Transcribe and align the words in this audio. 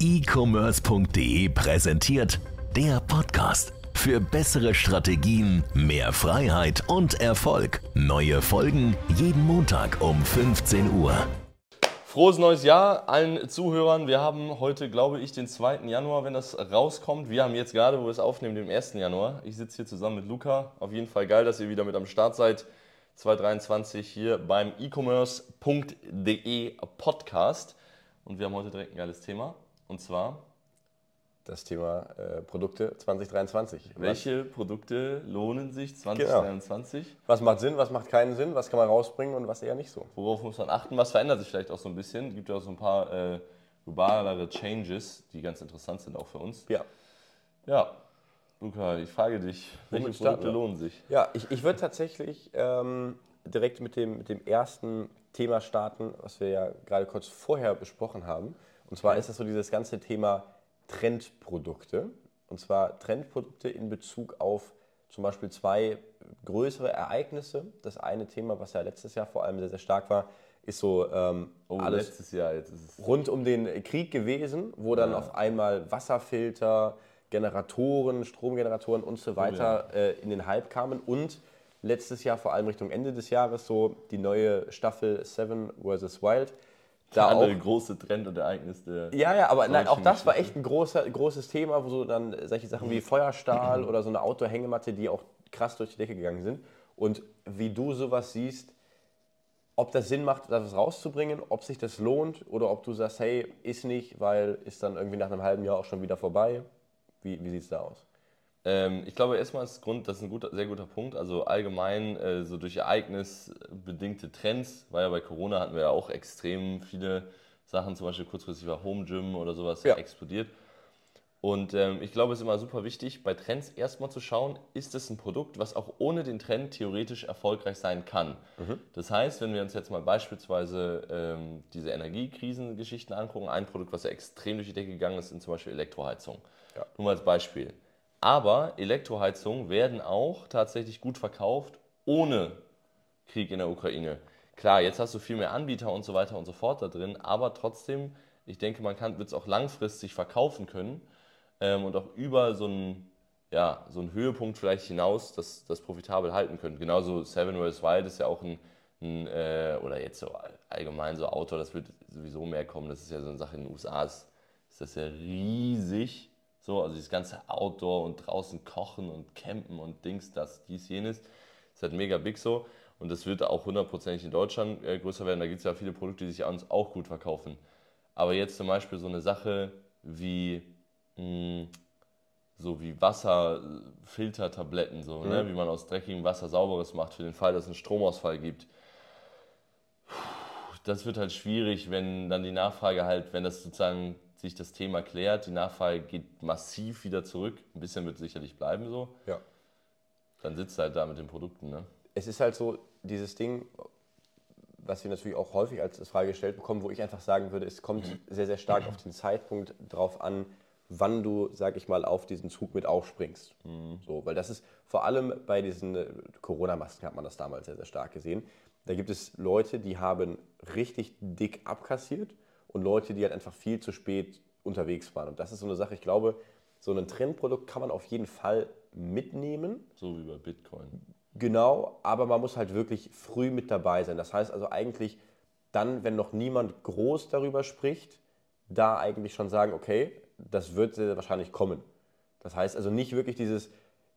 e-commerce.de 0.00 1.50
präsentiert 1.50 2.40
der 2.74 3.00
Podcast. 3.00 3.74
Für 3.92 4.18
bessere 4.18 4.72
Strategien, 4.72 5.62
mehr 5.74 6.14
Freiheit 6.14 6.84
und 6.86 7.20
Erfolg. 7.20 7.82
Neue 7.92 8.40
Folgen 8.40 8.96
jeden 9.14 9.46
Montag 9.46 10.00
um 10.00 10.24
15 10.24 10.90
Uhr. 10.90 11.12
Frohes 12.06 12.38
neues 12.38 12.64
Jahr 12.64 13.10
allen 13.10 13.46
Zuhörern. 13.50 14.06
Wir 14.06 14.20
haben 14.20 14.58
heute, 14.58 14.88
glaube 14.88 15.20
ich, 15.20 15.32
den 15.32 15.46
2. 15.46 15.80
Januar, 15.84 16.24
wenn 16.24 16.32
das 16.32 16.56
rauskommt. 16.58 17.28
Wir 17.28 17.44
haben 17.44 17.54
jetzt 17.54 17.74
gerade, 17.74 18.00
wo 18.00 18.04
wir 18.04 18.10
es 18.10 18.20
aufnehmen, 18.20 18.54
den 18.54 18.70
1. 18.70 18.94
Januar. 18.94 19.42
Ich 19.44 19.58
sitze 19.58 19.76
hier 19.76 19.86
zusammen 19.86 20.16
mit 20.16 20.28
Luca. 20.28 20.72
Auf 20.80 20.94
jeden 20.94 21.08
Fall 21.08 21.26
geil, 21.26 21.44
dass 21.44 21.60
ihr 21.60 21.68
wieder 21.68 21.84
mit 21.84 21.94
am 21.94 22.06
Start 22.06 22.36
seid. 22.36 22.64
2023 23.16 24.08
hier 24.08 24.38
beim 24.38 24.72
e-commerce.de 24.78 26.76
Podcast. 26.96 27.76
Und 28.24 28.38
wir 28.38 28.46
haben 28.46 28.54
heute 28.54 28.70
direkt 28.70 28.94
ein 28.94 28.96
geiles 28.96 29.20
Thema. 29.20 29.54
Und 29.90 30.00
zwar 30.00 30.38
das 31.44 31.64
Thema 31.64 32.06
äh, 32.16 32.42
Produkte 32.42 32.96
2023. 32.96 33.90
Welche 33.96 34.44
was? 34.44 34.52
Produkte 34.52 35.20
lohnen 35.26 35.72
sich 35.72 35.96
2023? 35.96 37.04
Genau. 37.08 37.16
Was 37.26 37.40
macht 37.40 37.58
Sinn, 37.58 37.76
was 37.76 37.90
macht 37.90 38.08
keinen 38.08 38.36
Sinn, 38.36 38.54
was 38.54 38.70
kann 38.70 38.78
man 38.78 38.88
rausbringen 38.88 39.34
und 39.34 39.48
was 39.48 39.64
eher 39.64 39.74
nicht 39.74 39.90
so? 39.90 40.06
Worauf 40.14 40.44
muss 40.44 40.58
man 40.58 40.70
achten? 40.70 40.96
Was 40.96 41.10
verändert 41.10 41.40
sich 41.40 41.48
vielleicht 41.48 41.72
auch 41.72 41.78
so 41.78 41.88
ein 41.88 41.96
bisschen? 41.96 42.28
Es 42.28 42.36
gibt 42.36 42.48
ja 42.48 42.54
auch 42.54 42.62
so 42.62 42.70
ein 42.70 42.76
paar 42.76 43.12
äh, 43.12 43.40
globalere 43.84 44.48
Changes, 44.48 45.24
die 45.32 45.42
ganz 45.42 45.60
interessant 45.60 46.00
sind 46.02 46.14
auch 46.14 46.28
für 46.28 46.38
uns. 46.38 46.66
Ja. 46.68 46.84
Ja, 47.66 47.90
Luca, 48.60 48.96
ich 48.98 49.10
frage 49.10 49.40
dich, 49.40 49.76
welche 49.90 50.04
Womit 50.04 50.18
Produkte 50.18 50.42
starten? 50.42 50.52
lohnen 50.52 50.76
sich? 50.76 51.02
Ja, 51.08 51.30
ich, 51.32 51.50
ich 51.50 51.64
würde 51.64 51.80
tatsächlich 51.80 52.48
ähm, 52.54 53.18
direkt 53.44 53.80
mit 53.80 53.96
dem, 53.96 54.18
mit 54.18 54.28
dem 54.28 54.46
ersten 54.46 55.10
Thema 55.32 55.60
starten, 55.60 56.14
was 56.18 56.38
wir 56.38 56.48
ja 56.48 56.70
gerade 56.86 57.06
kurz 57.06 57.26
vorher 57.26 57.74
besprochen 57.74 58.24
haben. 58.24 58.54
Und 58.90 58.96
zwar 58.96 59.16
ist 59.16 59.28
das 59.28 59.36
so 59.36 59.44
dieses 59.44 59.70
ganze 59.70 60.00
Thema 60.00 60.44
Trendprodukte. 60.88 62.10
Und 62.48 62.58
zwar 62.58 62.98
Trendprodukte 62.98 63.68
in 63.68 63.88
Bezug 63.88 64.36
auf 64.38 64.72
zum 65.08 65.22
Beispiel 65.22 65.50
zwei 65.50 65.98
größere 66.44 66.92
Ereignisse. 66.92 67.66
Das 67.82 67.96
eine 67.96 68.26
Thema, 68.26 68.58
was 68.58 68.72
ja 68.72 68.80
letztes 68.80 69.14
Jahr 69.14 69.26
vor 69.26 69.44
allem 69.44 69.58
sehr, 69.60 69.68
sehr 69.68 69.78
stark 69.78 70.10
war, 70.10 70.28
ist 70.62 70.78
so 70.78 71.10
ähm, 71.12 71.50
oh, 71.68 71.78
alles 71.78 72.08
letztes 72.08 72.32
Jahr, 72.32 72.54
jetzt 72.54 72.72
ist 72.72 72.98
es 72.98 73.06
rund 73.06 73.28
um 73.28 73.44
den 73.44 73.82
Krieg 73.82 74.10
gewesen, 74.10 74.72
wo 74.76 74.94
dann 74.94 75.12
ja. 75.12 75.18
auf 75.18 75.34
einmal 75.34 75.90
Wasserfilter, 75.90 76.96
Generatoren, 77.30 78.24
Stromgeneratoren 78.24 79.02
und 79.02 79.18
so 79.18 79.36
weiter 79.36 79.88
oh, 79.88 79.96
ja. 79.96 80.02
äh, 80.02 80.12
in 80.20 80.30
den 80.30 80.46
Hype 80.46 80.68
kamen 80.68 81.00
und 81.00 81.38
letztes 81.82 82.24
Jahr, 82.24 82.36
vor 82.36 82.52
allem 82.52 82.66
Richtung 82.66 82.90
Ende 82.90 83.12
des 83.12 83.30
Jahres, 83.30 83.66
so 83.66 83.96
die 84.10 84.18
neue 84.18 84.70
Staffel 84.70 85.24
Seven 85.24 85.70
vs. 85.82 86.22
Wild. 86.22 86.52
Da 87.12 87.28
andere 87.28 87.56
auch, 87.56 87.60
große 87.60 87.98
Trend 87.98 88.28
und 88.28 88.38
Ereignis 88.38 88.84
der. 88.84 89.12
Ja, 89.12 89.34
ja, 89.34 89.50
aber 89.50 89.66
nein, 89.66 89.88
auch 89.88 90.00
das 90.00 90.24
war 90.26 90.36
echt 90.36 90.54
ein 90.54 90.62
großer, 90.62 91.08
großes 91.10 91.48
Thema, 91.48 91.84
wo 91.84 91.88
so 91.88 92.04
dann 92.04 92.36
solche 92.46 92.68
Sachen 92.68 92.88
wie 92.88 93.00
Feuerstahl 93.00 93.84
oder 93.88 94.02
so 94.02 94.08
eine 94.08 94.22
Outdoor-Hängematte, 94.22 94.92
die 94.92 95.08
auch 95.08 95.24
krass 95.50 95.76
durch 95.76 95.90
die 95.90 95.96
Decke 95.96 96.14
gegangen 96.14 96.44
sind. 96.44 96.64
Und 96.94 97.22
wie 97.44 97.70
du 97.70 97.94
sowas 97.94 98.32
siehst, 98.32 98.72
ob 99.74 99.92
das 99.92 100.08
Sinn 100.08 100.24
macht, 100.24 100.52
das 100.52 100.74
rauszubringen, 100.74 101.42
ob 101.48 101.64
sich 101.64 101.78
das 101.78 101.98
lohnt 101.98 102.44
oder 102.48 102.70
ob 102.70 102.84
du 102.84 102.92
sagst, 102.92 103.18
hey, 103.18 103.52
ist 103.62 103.84
nicht, 103.84 104.20
weil 104.20 104.58
ist 104.64 104.82
dann 104.82 104.96
irgendwie 104.96 105.16
nach 105.16 105.30
einem 105.32 105.42
halben 105.42 105.64
Jahr 105.64 105.78
auch 105.78 105.84
schon 105.84 106.02
wieder 106.02 106.16
vorbei. 106.16 106.62
Wie, 107.22 107.42
wie 107.42 107.50
sieht 107.50 107.62
es 107.62 107.68
da 107.70 107.80
aus? 107.80 108.04
Ähm, 108.64 109.04
ich 109.06 109.14
glaube 109.14 109.38
erstmal 109.38 109.64
ist 109.64 109.80
Grund, 109.80 110.06
das 110.06 110.18
ist 110.18 110.22
ein 110.22 110.30
guter, 110.30 110.50
sehr 110.52 110.66
guter 110.66 110.86
Punkt. 110.86 111.16
Also 111.16 111.44
allgemein 111.44 112.16
äh, 112.16 112.44
so 112.44 112.56
durch 112.56 112.76
ereignisbedingte 112.76 114.30
Trends, 114.32 114.86
weil 114.90 115.04
ja 115.04 115.08
bei 115.08 115.20
Corona 115.20 115.60
hatten 115.60 115.74
wir 115.74 115.82
ja 115.82 115.90
auch 115.90 116.10
extrem 116.10 116.82
viele 116.82 117.28
Sachen, 117.64 117.96
zum 117.96 118.06
Beispiel 118.06 118.26
kurzfristig 118.26 118.66
war 118.66 118.82
Home 118.82 119.04
Gym 119.04 119.34
oder 119.36 119.54
sowas 119.54 119.82
ja. 119.84 119.94
explodiert. 119.94 120.48
Und 121.40 121.72
ähm, 121.72 122.02
ich 122.02 122.12
glaube, 122.12 122.34
es 122.34 122.40
ist 122.40 122.42
immer 122.42 122.58
super 122.58 122.84
wichtig, 122.84 123.22
bei 123.22 123.32
Trends 123.32 123.70
erstmal 123.70 124.10
zu 124.10 124.20
schauen, 124.20 124.58
ist 124.74 124.94
es 124.94 125.08
ein 125.08 125.16
Produkt, 125.16 125.58
was 125.58 125.74
auch 125.74 125.94
ohne 125.96 126.22
den 126.22 126.38
Trend 126.38 126.72
theoretisch 126.72 127.24
erfolgreich 127.24 127.78
sein 127.78 128.04
kann. 128.04 128.36
Mhm. 128.58 128.78
Das 128.92 129.10
heißt, 129.10 129.40
wenn 129.40 129.54
wir 129.54 129.62
uns 129.62 129.72
jetzt 129.72 129.90
mal 129.90 130.02
beispielsweise 130.02 131.06
ähm, 131.10 131.64
diese 131.72 131.92
Energiekrisengeschichten 131.92 133.16
angucken, 133.16 133.48
ein 133.48 133.64
Produkt, 133.64 133.90
was 133.90 134.02
ja 134.02 134.10
extrem 134.10 134.58
durch 134.58 134.68
die 134.68 134.74
Decke 134.74 134.90
gegangen 134.90 135.18
ist, 135.18 135.30
sind 135.30 135.42
zum 135.42 135.54
Beispiel 135.54 135.72
Elektroheizung. 135.72 136.42
Ja. 136.76 136.84
Nur 136.98 137.06
mal 137.06 137.12
als 137.12 137.24
Beispiel. 137.24 137.72
Aber 138.20 138.74
Elektroheizungen 138.76 139.70
werden 139.70 140.00
auch 140.00 140.46
tatsächlich 140.48 141.00
gut 141.00 141.16
verkauft 141.18 141.78
ohne 142.04 142.52
Krieg 143.28 143.50
in 143.50 143.58
der 143.58 143.68
Ukraine. 143.68 144.18
Klar, 144.56 144.82
jetzt 144.82 144.98
hast 144.98 145.14
du 145.14 145.18
viel 145.18 145.36
mehr 145.36 145.52
Anbieter 145.52 145.90
und 145.90 146.04
so 146.04 146.12
weiter 146.12 146.36
und 146.36 146.44
so 146.44 146.52
fort 146.52 146.82
da 146.82 146.88
drin, 146.88 147.16
aber 147.16 147.54
trotzdem, 147.54 148.14
ich 148.44 148.58
denke, 148.58 148.82
man 148.82 148.98
wird 149.18 149.28
es 149.28 149.34
auch 149.34 149.46
langfristig 149.46 150.12
verkaufen 150.12 150.66
können 150.66 151.00
ähm, 151.60 151.84
und 151.84 151.96
auch 151.96 152.14
über 152.14 152.54
so 152.54 152.66
einen, 152.66 153.10
ja, 153.50 153.86
so 153.88 154.00
einen 154.00 154.12
Höhepunkt 154.12 154.58
vielleicht 154.58 154.84
hinaus 154.84 155.32
das, 155.32 155.64
das 155.64 155.80
profitabel 155.80 156.32
halten 156.34 156.58
können. 156.58 156.78
Genauso 156.78 157.24
Seven 157.24 157.56
vs. 157.56 157.82
Wild 157.82 158.06
ist 158.06 158.18
ja 158.18 158.26
auch 158.26 158.42
ein, 158.42 158.58
ein 159.00 159.26
äh, 159.28 159.78
oder 159.82 160.00
jetzt 160.00 160.20
so 160.20 160.30
allgemein 160.68 161.16
so 161.16 161.26
Auto, 161.26 161.56
das 161.56 161.72
wird 161.72 161.86
sowieso 162.08 162.44
mehr 162.44 162.66
kommen. 162.66 162.88
Das 162.90 163.00
ist 163.00 163.10
ja 163.10 163.20
so 163.22 163.28
eine 163.28 163.38
Sache 163.38 163.56
in 163.56 163.64
den 163.64 163.72
USA, 163.72 164.02
ist, 164.02 164.28
ist 164.68 164.80
das 164.80 164.94
ja 164.94 165.04
riesig. 165.04 166.29
So, 166.60 166.82
also 166.82 166.94
dieses 166.94 167.08
ganze 167.08 167.40
Outdoor 167.48 168.04
und 168.04 168.26
draußen 168.26 168.64
kochen 168.64 169.10
und 169.10 169.34
campen 169.34 169.78
und 169.78 170.04
Dings, 170.04 170.32
das, 170.32 170.64
dies, 170.66 170.88
jenes. 170.88 171.22
Ist 171.74 171.82
halt 171.82 171.94
mega 171.94 172.18
big 172.18 172.38
so. 172.38 172.66
Und 172.98 173.08
das 173.08 173.24
wird 173.24 173.42
auch 173.42 173.64
hundertprozentig 173.64 174.24
in 174.24 174.30
Deutschland 174.30 174.84
äh, 174.84 174.98
größer 174.98 175.24
werden. 175.24 175.40
Da 175.40 175.46
gibt 175.46 175.56
es 175.58 175.64
ja 175.64 175.72
viele 175.72 175.92
Produkte, 175.92 176.26
die 176.26 176.32
sich 176.32 176.44
uns 176.44 176.70
auch 176.70 176.92
gut 176.92 177.06
verkaufen. 177.06 177.56
Aber 178.14 178.34
jetzt 178.34 178.58
zum 178.58 178.66
Beispiel 178.66 178.98
so 178.98 179.06
eine 179.06 179.22
Sache 179.22 179.72
wie, 180.02 180.62
mh, 181.16 181.24
hm, 181.24 181.68
so 182.58 182.78
wie 182.80 183.00
Wasserfiltertabletten, 183.00 185.02
so, 185.02 185.20
mhm. 185.20 185.28
ne? 185.30 185.48
wie 185.48 185.54
man 185.54 185.68
aus 185.68 185.86
dreckigem 185.86 186.24
Wasser 186.24 186.50
sauberes 186.50 186.92
macht, 186.92 187.14
für 187.14 187.22
den 187.22 187.32
Fall, 187.32 187.54
dass 187.54 187.62
es 187.62 187.68
einen 187.68 187.76
Stromausfall 187.76 188.38
gibt. 188.38 188.66
Das 190.84 191.06
wird 191.06 191.16
halt 191.16 191.32
schwierig, 191.32 191.90
wenn 191.90 192.28
dann 192.28 192.42
die 192.42 192.52
Nachfrage 192.52 193.04
halt, 193.04 193.32
wenn 193.32 193.44
das 193.44 193.62
sozusagen 193.62 194.16
sich 194.40 194.54
das 194.54 194.72
Thema 194.72 195.02
klärt, 195.02 195.46
die 195.46 195.50
Nachfrage 195.50 196.00
geht 196.00 196.42
massiv 196.42 197.04
wieder 197.04 197.24
zurück, 197.24 197.58
ein 197.74 197.80
bisschen 197.80 198.06
wird 198.06 198.18
sicherlich 198.18 198.56
bleiben 198.56 198.88
so. 198.88 199.08
Ja. 199.26 199.38
Dann 200.42 200.56
sitzt 200.56 200.78
halt 200.78 200.96
da 200.96 201.04
mit 201.04 201.18
den 201.18 201.26
Produkten. 201.26 201.68
Ne? 201.68 201.84
Es 202.14 202.26
ist 202.26 202.40
halt 202.40 202.54
so, 202.54 202.78
dieses 203.02 203.34
Ding, 203.34 203.66
was 204.78 205.04
wir 205.04 205.10
natürlich 205.10 205.36
auch 205.36 205.52
häufig 205.52 205.82
als 205.82 205.98
Frage 206.08 206.28
gestellt 206.28 206.56
bekommen, 206.56 206.82
wo 206.82 206.90
ich 206.90 207.02
einfach 207.02 207.20
sagen 207.20 207.52
würde, 207.52 207.66
es 207.66 207.82
kommt 207.82 208.18
sehr, 208.28 208.46
sehr 208.46 208.56
stark 208.56 208.88
auf 208.88 208.96
den 208.96 209.12
Zeitpunkt 209.12 209.74
drauf 209.88 210.22
an, 210.22 210.46
wann 210.88 211.22
du, 211.22 211.50
sag 211.52 211.76
ich 211.76 211.86
mal, 211.86 212.04
auf 212.04 212.26
diesen 212.26 212.50
Zug 212.50 212.74
mit 212.74 212.86
aufspringst. 212.86 213.54
Mhm. 213.64 214.00
So, 214.06 214.24
weil 214.24 214.34
das 214.34 214.48
ist 214.48 214.64
vor 214.86 215.04
allem 215.04 215.34
bei 215.46 215.60
diesen 215.60 215.94
äh, 215.94 216.06
Corona-Masken 216.40 217.06
hat 217.06 217.14
man 217.14 217.24
das 217.24 217.36
damals 217.36 217.66
sehr, 217.66 217.76
sehr 217.76 217.84
stark 217.84 218.12
gesehen. 218.12 218.42
Da 218.86 218.94
gibt 218.94 219.10
es 219.10 219.36
Leute, 219.36 219.78
die 219.78 219.98
haben 219.98 220.38
richtig 220.74 221.14
dick 221.20 221.60
abkassiert 221.64 222.34
und 222.72 222.82
Leute, 222.82 223.14
die 223.14 223.22
halt 223.22 223.32
einfach 223.32 223.52
viel 223.52 223.80
zu 223.80 223.92
spät 223.92 224.40
unterwegs 224.62 225.14
waren. 225.14 225.28
Und 225.28 225.40
das 225.40 225.52
ist 225.52 225.60
so 225.60 225.66
eine 225.66 225.76
Sache, 225.76 225.94
ich 225.94 226.00
glaube, 226.00 226.36
so 226.78 226.92
ein 226.92 227.08
Trendprodukt 227.08 227.66
kann 227.66 227.80
man 227.80 227.90
auf 227.90 228.04
jeden 228.06 228.26
Fall 228.26 228.68
mitnehmen. 228.92 229.84
So 229.94 230.16
wie 230.16 230.24
bei 230.24 230.38
Bitcoin. 230.38 230.88
Genau, 231.34 232.00
aber 232.02 232.26
man 232.26 232.40
muss 232.40 232.56
halt 232.56 232.74
wirklich 232.74 233.10
früh 233.12 233.50
mit 233.50 233.70
dabei 233.70 234.04
sein. 234.04 234.16
Das 234.16 234.32
heißt 234.32 234.50
also 234.50 234.70
eigentlich 234.70 235.18
dann, 235.72 236.02
wenn 236.02 236.16
noch 236.16 236.32
niemand 236.32 236.82
groß 236.82 237.28
darüber 237.28 237.62
spricht, 237.62 238.18
da 238.68 238.98
eigentlich 238.98 239.34
schon 239.34 239.48
sagen, 239.48 239.72
okay, 239.72 240.12
das 240.38 240.74
wird 240.74 240.94
sehr 240.94 241.14
wahrscheinlich 241.16 241.52
kommen. 241.52 241.82
Das 242.40 242.56
heißt 242.56 242.76
also 242.76 242.90
nicht 242.90 243.12
wirklich 243.12 243.36
dieses, 243.36 243.70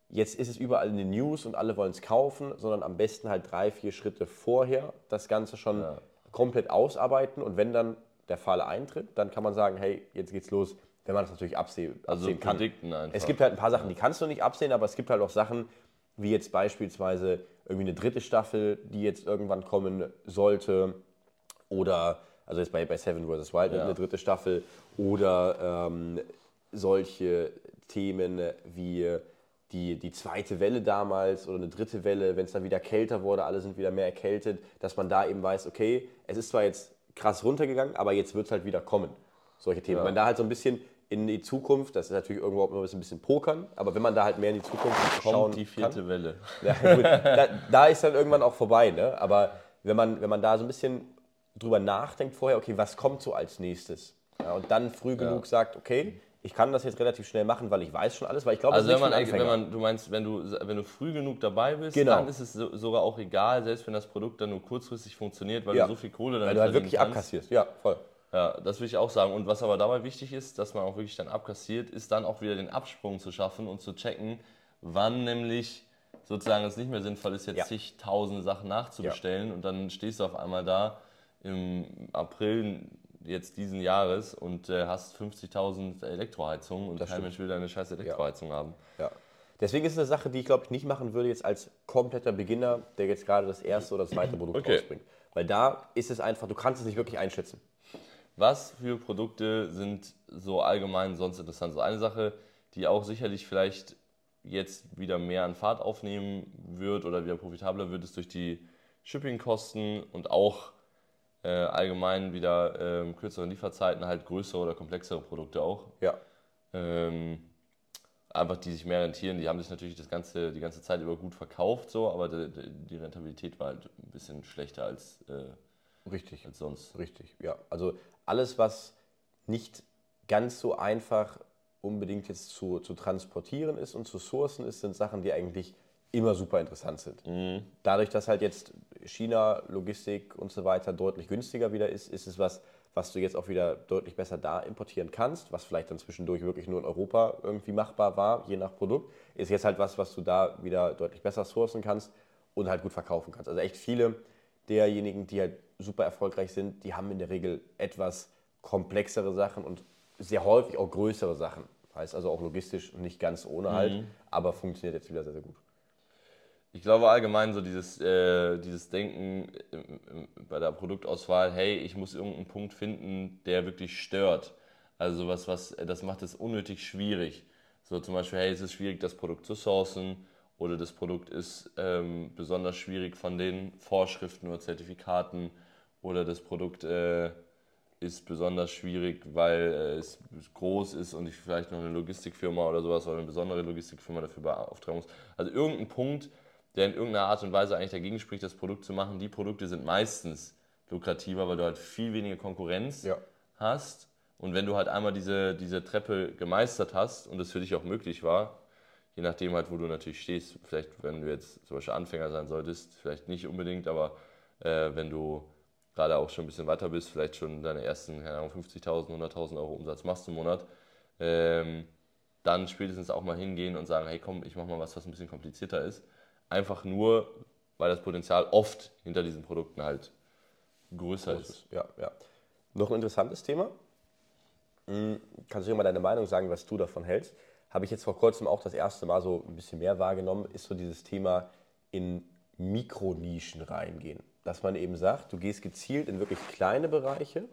jetzt 0.10 0.36
ist 0.40 0.48
es 0.48 0.58
überall 0.58 0.90
in 0.90 0.98
den 0.98 1.10
News 1.12 1.46
und 1.46 1.56
alle 1.56 1.78
wollen 1.78 1.92
es 1.92 2.02
kaufen, 2.02 2.54
sondern 2.58 2.82
am 2.82 2.98
besten 2.98 3.30
halt 3.30 3.52
drei, 3.52 3.72
vier 3.72 3.92
Schritte 3.92 4.26
vorher 4.26 4.94
das 5.10 5.28
Ganze 5.28 5.58
schon 5.58 5.82
ja. 5.82 6.02
komplett 6.32 6.70
ausarbeiten 6.70 7.44
und 7.44 7.58
wenn 7.58 7.74
dann 7.74 7.98
der 8.30 8.38
Fall 8.38 8.62
eintritt, 8.62 9.10
dann 9.16 9.32
kann 9.32 9.44
man 9.44 9.54
sagen, 9.54 9.78
hey, 9.78 10.02
jetzt 10.14 10.32
geht's 10.32 10.52
los, 10.52 10.76
wenn 11.06 11.16
man 11.16 11.24
das 11.24 11.32
natürlich 11.32 11.58
absehen, 11.58 12.00
also 12.08 12.26
absehen 12.26 12.40
kann. 12.40 12.58
Einfach. 12.58 13.10
Es 13.14 13.26
gibt 13.26 13.42
halt 13.42 13.54
ein 13.54 13.58
paar 13.58 13.72
Sachen, 13.72 13.90
die 13.90 13.96
kannst 13.96 14.22
du 14.22 14.28
nicht 14.28 14.42
absehen, 14.42 14.72
aber 14.72 14.86
es 14.86 14.96
gibt 14.96 15.10
halt 15.10 15.22
auch 15.22 15.30
Sachen, 15.30 15.68
wie 16.16 16.32
jetzt 16.32 16.52
beispielsweise 16.52 17.42
irgendwie 17.66 17.86
eine 17.86 17.94
dritte 17.94 18.22
Staffel, 18.22 18.78
die 18.86 19.04
jetzt 19.04 19.26
irgendwann 19.26 19.66
kommen 19.66 20.12
sollte, 20.26 20.96
oder, 21.70 22.20
also 22.46 22.62
jetzt 22.62 22.72
bei, 22.72 22.86
bei 22.86 22.98
Seven 22.98 23.26
vs. 23.26 23.54
Wild 23.54 23.74
ja. 23.74 23.84
eine 23.84 23.94
dritte 23.94 24.18
Staffel, 24.18 24.64
oder 24.98 25.88
ähm, 25.88 26.20
solche 26.72 27.52
Themen 27.88 28.40
wie 28.64 29.18
die, 29.74 29.98
die 29.98 30.12
zweite 30.12 30.60
Welle 30.60 30.82
damals 30.82 31.48
oder 31.48 31.58
eine 31.58 31.68
dritte 31.68 32.04
Welle, 32.04 32.36
wenn 32.36 32.46
es 32.46 32.52
dann 32.52 32.64
wieder 32.64 32.80
kälter 32.80 33.24
wurde, 33.24 33.44
alle 33.44 33.60
sind 33.60 33.78
wieder 33.78 33.92
mehr 33.92 34.06
erkältet, 34.06 34.64
dass 34.80 34.96
man 34.96 35.10
da 35.10 35.26
eben 35.26 35.42
weiß, 35.42 35.68
okay, 35.68 36.08
es 36.28 36.38
ist 36.38 36.50
zwar 36.50 36.64
jetzt 36.64 36.93
krass 37.16 37.44
runtergegangen, 37.44 37.96
aber 37.96 38.14
jetzt 38.14 38.36
wird 38.36 38.48
es 38.48 38.52
halt 38.52 38.66
wieder 38.66 38.82
kommen. 38.82 39.10
Solche 39.58 39.82
Themen. 39.82 39.98
Ja. 39.98 40.04
Wenn 40.04 40.10
man 40.10 40.16
da 40.16 40.26
halt 40.26 40.38
so 40.38 40.44
ein 40.44 40.50
bisschen 40.50 40.82
in 41.10 41.28
die 41.28 41.42
Zukunft, 41.42 41.96
das 41.96 42.08
ist 42.08 42.12
natürlich 42.12 42.42
irgendwo 42.42 42.64
auch 42.64 42.72
immer 42.72 42.82
ein 42.82 43.00
bisschen 43.00 43.22
pokern, 43.22 43.68
aber 43.76 43.94
wenn 43.94 44.02
man 44.02 44.16
da 44.16 44.24
halt 44.24 44.40
mehr 44.40 44.50
in 44.50 44.58
die 44.58 44.62
Zukunft 44.62 44.98
Kommt 45.22 45.24
schauen 45.24 45.52
die 45.52 45.66
vierte 45.66 46.00
kann, 46.00 46.08
Welle. 46.08 46.36
Ja, 46.62 46.74
gut, 46.74 47.04
da, 47.04 47.48
da, 47.72 47.86
ist 47.86 48.04
dann 48.04 48.16
irgendwann 48.16 48.42
auch 48.42 48.54
vorbei. 48.54 48.92
Ne? 48.92 49.20
Aber 49.22 49.52
wenn 49.84 49.96
man, 49.96 50.22
wenn 50.22 50.30
man 50.30 50.42
da 50.42 50.58
so 50.58 50.64
ein 50.64 50.68
bisschen 50.68 51.14
drüber 51.56 51.80
nachdenkt 51.80 52.34
vorher, 52.34 52.58
okay, 52.58 52.78
was 52.78 52.98
kommt 52.98 53.22
so 53.22 53.34
als 53.34 53.60
nächstes? 53.60 54.16
Ja, 54.42 54.54
und 54.54 54.70
dann 54.72 54.90
früh 54.90 55.16
genug 55.16 55.46
sagt, 55.46 55.76
okay, 55.76 56.20
ich 56.46 56.54
kann 56.54 56.74
das 56.74 56.84
jetzt 56.84 57.00
relativ 57.00 57.26
schnell 57.28 57.46
machen, 57.46 57.72
weil 57.72 57.82
ich 57.82 57.94
weiß 57.94 58.18
schon 58.18 58.28
alles, 58.28 58.46
weil 58.46 58.56
ich 58.56 58.60
glaube, 58.60 58.76
Also 58.76 58.90
das 58.90 59.00
ist 59.00 59.04
wenn 59.04 59.12
man, 59.12 59.40
wenn 59.40 59.48
man, 59.48 59.72
du 59.72 59.80
meinst, 59.80 60.12
wenn 60.12 60.26
du, 60.26 60.44
wenn 60.62 60.76
du 60.76 60.84
früh 60.84 61.14
genug 61.14 61.40
dabei 61.40 61.76
bist, 61.76 61.96
Genau. 61.96 62.18
dann 62.18 62.28
ist 62.28 62.42
es 62.42 62.52
so, 62.52 62.76
sogar 62.76 63.02
auch 63.02 63.18
egal, 63.18 63.64
selbst 63.64 63.88
wenn 63.88 63.94
das 63.94 64.06
Produkt 64.08 64.42
dann 64.42 64.50
nur 64.50 64.62
kurzfristig 64.62 65.16
funktioniert, 65.16 65.66
weil 65.66 65.78
Ja. 65.78 65.84
du 65.88 65.94
so 65.94 65.96
viel 65.96 66.10
Kohle 66.10 66.40
dann 66.40 66.50
weil 66.50 66.56
du 66.56 66.62
halt 66.62 66.74
wirklich 66.74 67.00
abkassierst. 67.00 67.50
Ja, 67.50 67.66
voll. 67.82 67.96
Ja, 68.34 68.60
das 68.62 68.80
will 68.82 68.88
ich 68.88 68.98
auch 68.98 69.10
sagen. 69.10 69.32
Und 69.34 69.48
was 69.48 69.64
aber 69.64 69.78
dabei 69.78 70.04
wichtig 70.04 70.34
ist, 70.34 70.60
dass 70.60 70.74
man 70.74 70.84
auch 70.84 70.98
wirklich 70.98 71.16
dann 71.16 71.30
abkassiert, 71.30 71.90
ist 71.90 72.12
dann 72.12 72.26
auch 72.26 72.42
wieder 72.42 72.56
den 72.56 72.70
Absprung 72.70 73.20
zu 73.20 73.32
schaffen 73.32 73.68
und 73.68 73.80
zu 73.80 73.94
checken, 73.94 74.40
wann 74.82 75.24
nämlich 75.24 75.86
sozusagen 76.26 76.66
es 76.66 76.76
nicht 76.76 76.90
mehr 76.90 77.02
sinnvoll 77.02 77.36
ist, 77.36 77.46
jetzt 77.46 77.58
Ja. 77.58 77.64
zigtausende 77.66 78.42
Sachen 78.42 78.68
nachzubestellen 78.68 79.52
und 79.54 79.64
dann 79.64 79.90
stehst 79.90 80.20
du 80.20 80.26
auf 80.26 80.36
einmal 80.36 80.66
da 80.66 80.98
im 81.42 81.86
April 82.12 82.88
jetzt 83.26 83.58
diesen 83.58 83.82
Jahres 83.82 84.34
und 84.34 84.70
äh, 84.70 84.86
hast 84.86 85.18
50.000 85.18 86.06
Elektroheizungen 86.06 86.90
und 86.90 86.98
kein 86.98 87.08
stimmt. 87.08 87.24
Mensch 87.24 87.40
will 87.40 87.48
deine 87.48 87.70
scheiß 87.70 87.92
Elektroheizung 87.92 88.52
haben. 88.52 88.74
Ja. 88.98 89.12
Deswegen 89.60 89.86
ist 89.86 89.94
es 89.94 89.98
eine 90.00 90.08
Sache, 90.08 90.30
die 90.30 90.40
ich 90.40 90.46
glaube 90.46 90.66
ich 90.66 90.72
nicht 90.72 90.86
machen 90.86 91.14
würde 91.14 91.30
jetzt 91.30 91.46
als 91.46 91.72
kompletter 91.86 92.32
Beginner, 92.32 92.82
der 92.98 93.06
jetzt 93.08 93.26
gerade 93.26 93.48
das 93.48 93.62
erste 93.62 93.96
oder 93.96 94.08
zweite 94.08 94.36
Produkt 94.36 94.60
Okay. 94.60 94.76
rausbringt. 94.78 95.04
Weil 95.34 95.46
da 95.46 95.90
ist 95.96 96.12
es 96.12 96.20
einfach, 96.20 96.48
du 96.48 96.56
kannst 96.56 96.82
es 96.82 96.86
nicht 96.86 96.98
wirklich 96.98 97.18
einschätzen. 97.18 97.60
Was 98.36 98.72
für 98.72 98.98
Produkte 98.98 99.70
sind 99.70 100.14
so 100.28 100.62
allgemein 100.62 101.16
sonst 101.16 101.40
interessant? 101.40 101.74
So 101.74 101.82
eine 101.82 102.00
Sache, 102.00 102.34
die 102.74 102.88
auch 102.88 103.04
sicherlich 103.04 103.48
vielleicht 103.48 103.96
jetzt 104.44 104.98
wieder 104.98 105.20
mehr 105.20 105.46
an 105.46 105.56
Fahrt 105.56 105.82
aufnehmen 105.82 106.52
wird 106.78 107.06
oder 107.06 107.24
wieder 107.24 107.38
profitabler 107.38 107.92
wird, 107.92 108.04
ist 108.04 108.18
durch 108.18 108.28
die 108.28 108.68
Shippingkosten 109.04 110.04
und 110.04 110.32
auch 110.32 110.74
äh, 111.44 111.50
allgemein 111.50 112.34
wieder 112.34 112.80
ähm, 112.80 113.16
kürzere 113.16 113.46
Lieferzeiten 113.46 114.06
halt 114.06 114.26
größere 114.26 114.62
oder 114.62 114.76
komplexere 114.76 115.22
Produkte 115.22 115.62
auch. 115.62 115.88
Ja. 116.02 116.18
Ähm, 116.74 117.44
einfach 118.30 118.58
die 118.58 118.72
sich 118.72 118.86
mehr 118.86 119.02
rentieren. 119.02 119.38
Die 119.38 119.48
haben 119.48 119.60
sich 119.60 119.70
natürlich 119.70 119.96
das 119.96 120.10
ganze, 120.10 120.52
die 120.52 120.60
ganze 120.60 120.82
Zeit 120.82 121.02
über 121.02 121.16
gut 121.16 121.36
verkauft, 121.36 121.90
so, 121.90 122.10
aber 122.10 122.30
die, 122.30 122.70
die 122.90 122.98
Rentabilität 122.98 123.60
war 123.60 123.68
halt 123.68 123.86
ein 123.86 124.12
bisschen 124.12 124.44
schlechter 124.44 124.86
als, 124.86 125.22
äh, 125.30 126.10
Richtig. 126.10 126.46
als 126.46 126.58
sonst. 126.58 126.98
Richtig, 126.98 127.36
ja. 127.40 127.58
Also 127.70 127.98
alles, 128.26 128.58
was 128.58 128.96
nicht 129.46 129.84
ganz 130.28 130.60
so 130.60 130.76
einfach 130.78 131.40
unbedingt 131.82 132.28
jetzt 132.30 132.50
zu, 132.50 132.80
zu 132.80 132.94
transportieren 132.94 133.78
ist 133.78 133.94
und 133.94 134.08
zu 134.08 134.18
sourcen 134.18 134.66
ist, 134.66 134.80
sind 134.80 134.96
Sachen, 134.96 135.22
die 135.22 135.34
eigentlich 135.34 135.76
immer 136.14 136.36
super 136.36 136.62
interessant 136.62 137.02
sind. 137.02 137.24
Dadurch, 137.82 138.10
dass 138.10 138.28
halt 138.28 138.42
jetzt 138.42 138.72
China, 139.04 139.64
Logistik 139.68 140.36
und 140.38 140.52
so 140.52 140.64
weiter 140.64 140.94
deutlich 140.94 141.28
günstiger 141.28 141.74
wieder 141.74 141.90
ist, 141.90 142.08
ist 142.08 142.28
es 142.28 142.40
was, 142.40 142.62
was 142.94 143.12
du 143.12 143.20
jetzt 143.20 143.36
auch 143.36 143.48
wieder 143.48 143.76
deutlich 143.76 144.16
besser 144.16 144.38
da 144.38 144.60
importieren 144.60 145.10
kannst, 145.10 145.52
was 145.52 145.64
vielleicht 145.66 145.90
dann 145.90 145.98
zwischendurch 145.98 146.44
wirklich 146.44 146.68
nur 146.68 146.80
in 146.80 146.86
Europa 146.86 147.38
irgendwie 147.42 147.72
machbar 147.72 148.16
war, 148.16 148.46
je 148.48 148.56
nach 148.56 148.76
Produkt, 148.76 149.12
ist 149.34 149.50
jetzt 149.50 149.66
halt 149.66 149.80
was, 149.80 149.98
was 149.98 150.14
du 150.14 150.22
da 150.22 150.60
wieder 150.62 150.94
deutlich 150.94 151.24
besser 151.24 151.44
sourcen 151.44 151.82
kannst 151.82 152.12
und 152.54 152.70
halt 152.70 152.84
gut 152.84 152.94
verkaufen 152.94 153.32
kannst. 153.32 153.50
Also 153.50 153.60
echt 153.60 153.76
viele 153.76 154.16
derjenigen, 154.70 155.26
die 155.26 155.42
halt 155.42 155.58
super 155.80 156.04
erfolgreich 156.04 156.54
sind, 156.54 156.84
die 156.84 156.94
haben 156.94 157.10
in 157.10 157.18
der 157.18 157.32
Regel 157.32 157.62
etwas 157.80 158.30
komplexere 158.62 159.34
Sachen 159.34 159.64
und 159.64 159.84
sehr 160.20 160.46
häufig 160.46 160.78
auch 160.78 160.92
größere 160.92 161.36
Sachen. 161.36 161.64
Heißt 161.96 162.14
also 162.14 162.30
auch 162.30 162.42
logistisch 162.42 162.94
nicht 162.94 163.20
ganz 163.20 163.48
ohne 163.48 163.72
halt, 163.72 164.06
aber 164.30 164.54
funktioniert 164.54 164.94
jetzt 164.94 165.10
wieder 165.10 165.24
sehr, 165.24 165.34
sehr 165.34 165.42
gut. 165.42 165.56
Ich 166.76 166.82
glaube 166.82 167.08
allgemein 167.10 167.54
so 167.54 167.62
dieses, 167.62 168.00
äh, 168.02 168.58
dieses 168.60 168.90
Denken 168.90 169.52
im- 169.72 170.00
im- 170.12 170.28
bei 170.50 170.60
der 170.60 170.72
Produktauswahl, 170.72 171.52
hey, 171.52 171.78
ich 171.78 171.96
muss 171.96 172.16
irgendeinen 172.16 172.48
Punkt 172.48 172.74
finden, 172.74 173.40
der 173.46 173.66
wirklich 173.66 174.02
stört. 174.02 174.56
Also 174.98 175.18
sowas, 175.24 175.48
was, 175.48 175.76
das 175.86 176.02
macht 176.04 176.24
es 176.24 176.34
unnötig 176.36 176.86
schwierig. 176.86 177.46
So 177.84 178.00
zum 178.00 178.16
Beispiel, 178.16 178.40
hey, 178.40 178.52
es 178.52 178.62
ist 178.62 178.74
schwierig, 178.74 179.00
das 179.00 179.16
Produkt 179.16 179.46
zu 179.46 179.54
sourcen 179.54 180.26
oder 180.58 180.78
das 180.78 180.92
Produkt 180.94 181.30
ist 181.30 181.72
ähm, 181.78 182.32
besonders 182.36 182.76
schwierig 182.78 183.16
von 183.18 183.38
den 183.38 183.74
Vorschriften 183.80 184.48
oder 184.48 184.60
Zertifikaten 184.60 185.52
oder 186.02 186.26
das 186.26 186.42
Produkt 186.42 186.84
äh, 186.84 187.32
ist 188.00 188.26
besonders 188.26 188.72
schwierig, 188.72 189.22
weil 189.34 189.62
äh, 189.62 189.98
es 189.98 190.20
groß 190.54 190.94
ist 190.96 191.14
und 191.14 191.28
ich 191.28 191.36
vielleicht 191.36 191.72
noch 191.72 191.80
eine 191.80 191.90
Logistikfirma 191.90 192.68
oder 192.68 192.82
sowas 192.82 193.08
oder 193.08 193.18
eine 193.18 193.26
besondere 193.26 193.62
Logistikfirma 193.62 194.22
dafür 194.22 194.44
beauftragen 194.44 195.02
muss. 195.02 195.08
Also 195.38 195.52
irgendein 195.52 195.88
Punkt, 195.88 196.30
der 196.76 196.88
in 196.88 196.94
irgendeiner 196.94 197.26
Art 197.28 197.44
und 197.44 197.52
Weise 197.52 197.76
eigentlich 197.78 197.92
dagegen 197.92 198.20
spricht, 198.20 198.44
das 198.44 198.54
Produkt 198.56 198.86
zu 198.86 198.94
machen. 198.94 199.20
Die 199.20 199.30
Produkte 199.30 199.68
sind 199.68 199.86
meistens 199.86 200.58
lukrativer, 200.90 201.48
weil 201.48 201.58
du 201.58 201.64
halt 201.64 201.78
viel 201.78 202.14
weniger 202.14 202.36
Konkurrenz 202.38 203.04
Ja. 203.04 203.18
hast. 203.56 204.10
Und 204.38 204.54
wenn 204.54 204.66
du 204.66 204.76
halt 204.76 204.88
einmal 204.88 205.14
diese, 205.14 205.56
diese 205.56 205.84
Treppe 205.84 206.34
gemeistert 206.34 206.94
hast 206.94 207.28
und 207.28 207.40
es 207.40 207.52
für 207.52 207.60
dich 207.60 207.76
auch 207.76 207.84
möglich 207.84 208.24
war, 208.24 208.60
je 209.16 209.24
nachdem 209.24 209.54
halt, 209.54 209.72
wo 209.72 209.78
du 209.78 209.86
natürlich 209.88 210.22
stehst, 210.22 210.60
vielleicht 210.64 210.90
wenn 211.04 211.22
du 211.22 211.30
jetzt 211.30 211.66
zum 211.66 211.78
Beispiel 211.78 211.94
Anfänger 211.94 212.30
sein 212.32 212.48
solltest, 212.48 212.94
vielleicht 212.96 213.28
nicht 213.28 213.48
unbedingt, 213.48 213.88
aber 213.88 214.18
äh, 214.60 214.90
wenn 214.96 215.10
du 215.10 215.44
gerade 215.96 216.18
auch 216.18 216.30
schon 216.30 216.46
ein 216.46 216.48
bisschen 216.48 216.68
weiter 216.68 216.90
bist, 216.90 217.10
vielleicht 217.10 217.36
schon 217.36 217.62
deine 217.62 217.84
ersten, 217.84 218.24
keine 218.24 218.38
Ahnung, 218.38 218.52
50.000, 218.52 219.12
100.000 219.12 219.58
Euro 219.58 219.74
Umsatz 219.76 220.04
machst 220.04 220.28
im 220.28 220.34
Monat, 220.34 220.66
ähm, 221.20 221.88
dann 222.42 222.68
spätestens 222.68 223.10
auch 223.10 223.24
mal 223.24 223.38
hingehen 223.38 223.78
und 223.78 223.86
sagen, 223.86 224.08
hey 224.08 224.20
komm, 224.20 224.44
ich 224.44 224.56
mach 224.56 224.66
mal 224.66 224.80
was, 224.80 224.96
was 224.98 225.06
ein 225.06 225.12
bisschen 225.12 225.30
komplizierter 225.30 225.84
ist. 225.86 226.04
Einfach 226.54 226.84
nur, 226.84 227.28
weil 227.80 227.90
das 227.90 228.04
Potenzial 228.04 228.48
oft 228.52 228.92
hinter 229.04 229.24
diesen 229.24 229.42
Produkten 229.42 229.82
halt 229.82 230.12
größer 230.96 231.40
ist. 231.40 231.66
Ja, 231.72 231.86
ja. 231.98 232.12
Noch 232.76 232.92
ein 232.92 232.96
interessantes 232.96 233.42
Thema. 233.42 233.72
Hm, 234.86 235.20
Kannst 235.50 235.68
du 235.68 235.72
dir 235.72 235.78
mal 235.78 235.84
deine 235.84 236.00
Meinung 236.00 236.28
sagen, 236.28 236.52
was 236.52 236.68
du 236.68 236.78
davon 236.78 237.04
hältst? 237.04 237.34
Habe 237.72 237.86
ich 237.86 237.92
jetzt 237.92 238.04
vor 238.04 238.18
kurzem 238.18 238.48
auch 238.48 238.62
das 238.62 238.76
erste 238.76 239.08
Mal 239.08 239.22
so 239.22 239.44
ein 239.48 239.56
bisschen 239.56 239.80
mehr 239.80 239.98
wahrgenommen, 239.98 240.46
ist 240.54 240.66
so 240.66 240.76
dieses 240.76 241.04
Thema 241.04 241.50
in 241.90 242.24
Mikronischen 242.60 243.62
reingehen. 243.64 244.20
Dass 244.44 244.62
man 244.62 244.76
eben 244.76 244.96
sagt, 244.96 245.34
du 245.34 245.38
gehst 245.38 245.64
gezielt 245.64 246.08
in 246.08 246.20
wirklich 246.20 246.40
kleine 246.50 246.88
Bereiche, 246.88 247.46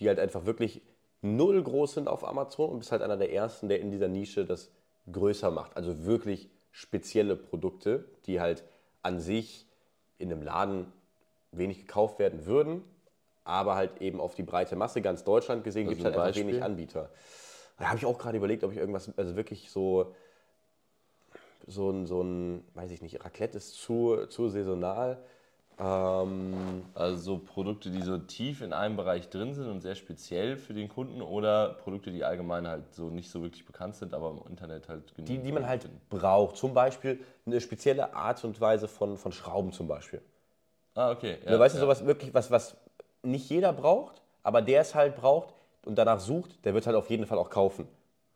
die 0.00 0.08
halt 0.08 0.18
einfach 0.18 0.44
wirklich 0.44 0.82
null 1.22 1.62
groß 1.62 1.94
sind 1.94 2.08
auf 2.08 2.26
Amazon 2.26 2.70
und 2.70 2.78
bist 2.80 2.90
halt 2.90 3.02
einer 3.02 3.16
der 3.16 3.32
ersten, 3.32 3.68
der 3.68 3.78
in 3.78 3.92
dieser 3.92 4.08
Nische 4.08 4.44
das 4.44 4.72
größer 5.10 5.52
macht. 5.52 5.76
Also 5.76 6.04
wirklich 6.04 6.50
spezielle 6.74 7.36
Produkte, 7.36 8.04
die 8.26 8.40
halt 8.40 8.64
an 9.02 9.20
sich 9.20 9.64
in 10.18 10.32
einem 10.32 10.42
Laden 10.42 10.92
wenig 11.52 11.78
gekauft 11.78 12.18
werden 12.18 12.46
würden, 12.46 12.82
aber 13.44 13.76
halt 13.76 14.02
eben 14.02 14.20
auf 14.20 14.34
die 14.34 14.42
breite 14.42 14.74
Masse 14.74 15.00
ganz 15.00 15.22
Deutschland 15.22 15.62
gesehen 15.62 15.86
gibt 15.86 16.00
es 16.00 16.04
halt 16.04 16.16
einfach 16.16 16.26
Beispiel? 16.26 16.48
wenig 16.48 16.62
Anbieter. 16.64 17.10
Da 17.78 17.86
habe 17.86 17.98
ich 17.98 18.06
auch 18.06 18.18
gerade 18.18 18.36
überlegt, 18.36 18.64
ob 18.64 18.72
ich 18.72 18.78
irgendwas, 18.78 19.16
also 19.16 19.36
wirklich 19.36 19.70
so, 19.70 20.16
so 21.64 21.90
ein, 21.90 22.06
so 22.06 22.22
ein, 22.22 22.64
weiß 22.74 22.90
ich 22.90 23.02
nicht, 23.02 23.24
Raclette 23.24 23.56
ist 23.56 23.74
zu, 23.76 24.26
zu 24.26 24.48
saisonal. 24.48 25.22
Ähm, 25.78 26.84
Also 26.94 27.16
so 27.16 27.38
Produkte, 27.38 27.90
die 27.90 28.02
so 28.02 28.18
tief 28.18 28.60
in 28.60 28.72
einem 28.72 28.96
Bereich 28.96 29.28
drin 29.28 29.54
sind 29.54 29.68
und 29.68 29.80
sehr 29.80 29.94
speziell 29.94 30.56
für 30.56 30.72
den 30.74 30.88
Kunden 30.88 31.20
oder 31.20 31.70
Produkte, 31.82 32.10
die 32.10 32.24
allgemein 32.24 32.66
halt 32.68 32.94
so 32.94 33.10
nicht 33.10 33.30
so 33.30 33.42
wirklich 33.42 33.66
bekannt 33.66 33.96
sind, 33.96 34.14
aber 34.14 34.30
im 34.30 34.50
Internet 34.50 34.88
halt 34.88 35.14
genug. 35.14 35.26
die, 35.26 35.38
die 35.38 35.52
man 35.52 35.66
halt 35.66 35.88
braucht. 36.08 36.56
Zum 36.56 36.74
Beispiel 36.74 37.20
eine 37.46 37.60
spezielle 37.60 38.14
Art 38.14 38.44
und 38.44 38.60
Weise 38.60 38.88
von, 38.88 39.16
von 39.16 39.32
Schrauben 39.32 39.72
zum 39.72 39.88
Beispiel. 39.88 40.22
Ah, 40.94 41.10
okay. 41.10 41.38
Ja, 41.44 41.58
weißt 41.58 41.74
du, 41.74 41.80
sowas 41.80 42.06
wirklich, 42.06 42.32
was, 42.32 42.50
was 42.50 42.76
nicht 43.22 43.50
jeder 43.50 43.72
braucht, 43.72 44.22
aber 44.44 44.62
der 44.62 44.82
es 44.82 44.94
halt 44.94 45.16
braucht 45.16 45.54
und 45.84 45.96
danach 45.96 46.20
sucht, 46.20 46.64
der 46.64 46.74
wird 46.74 46.86
halt 46.86 46.96
auf 46.96 47.10
jeden 47.10 47.26
Fall 47.26 47.38
auch 47.38 47.50
kaufen. 47.50 47.88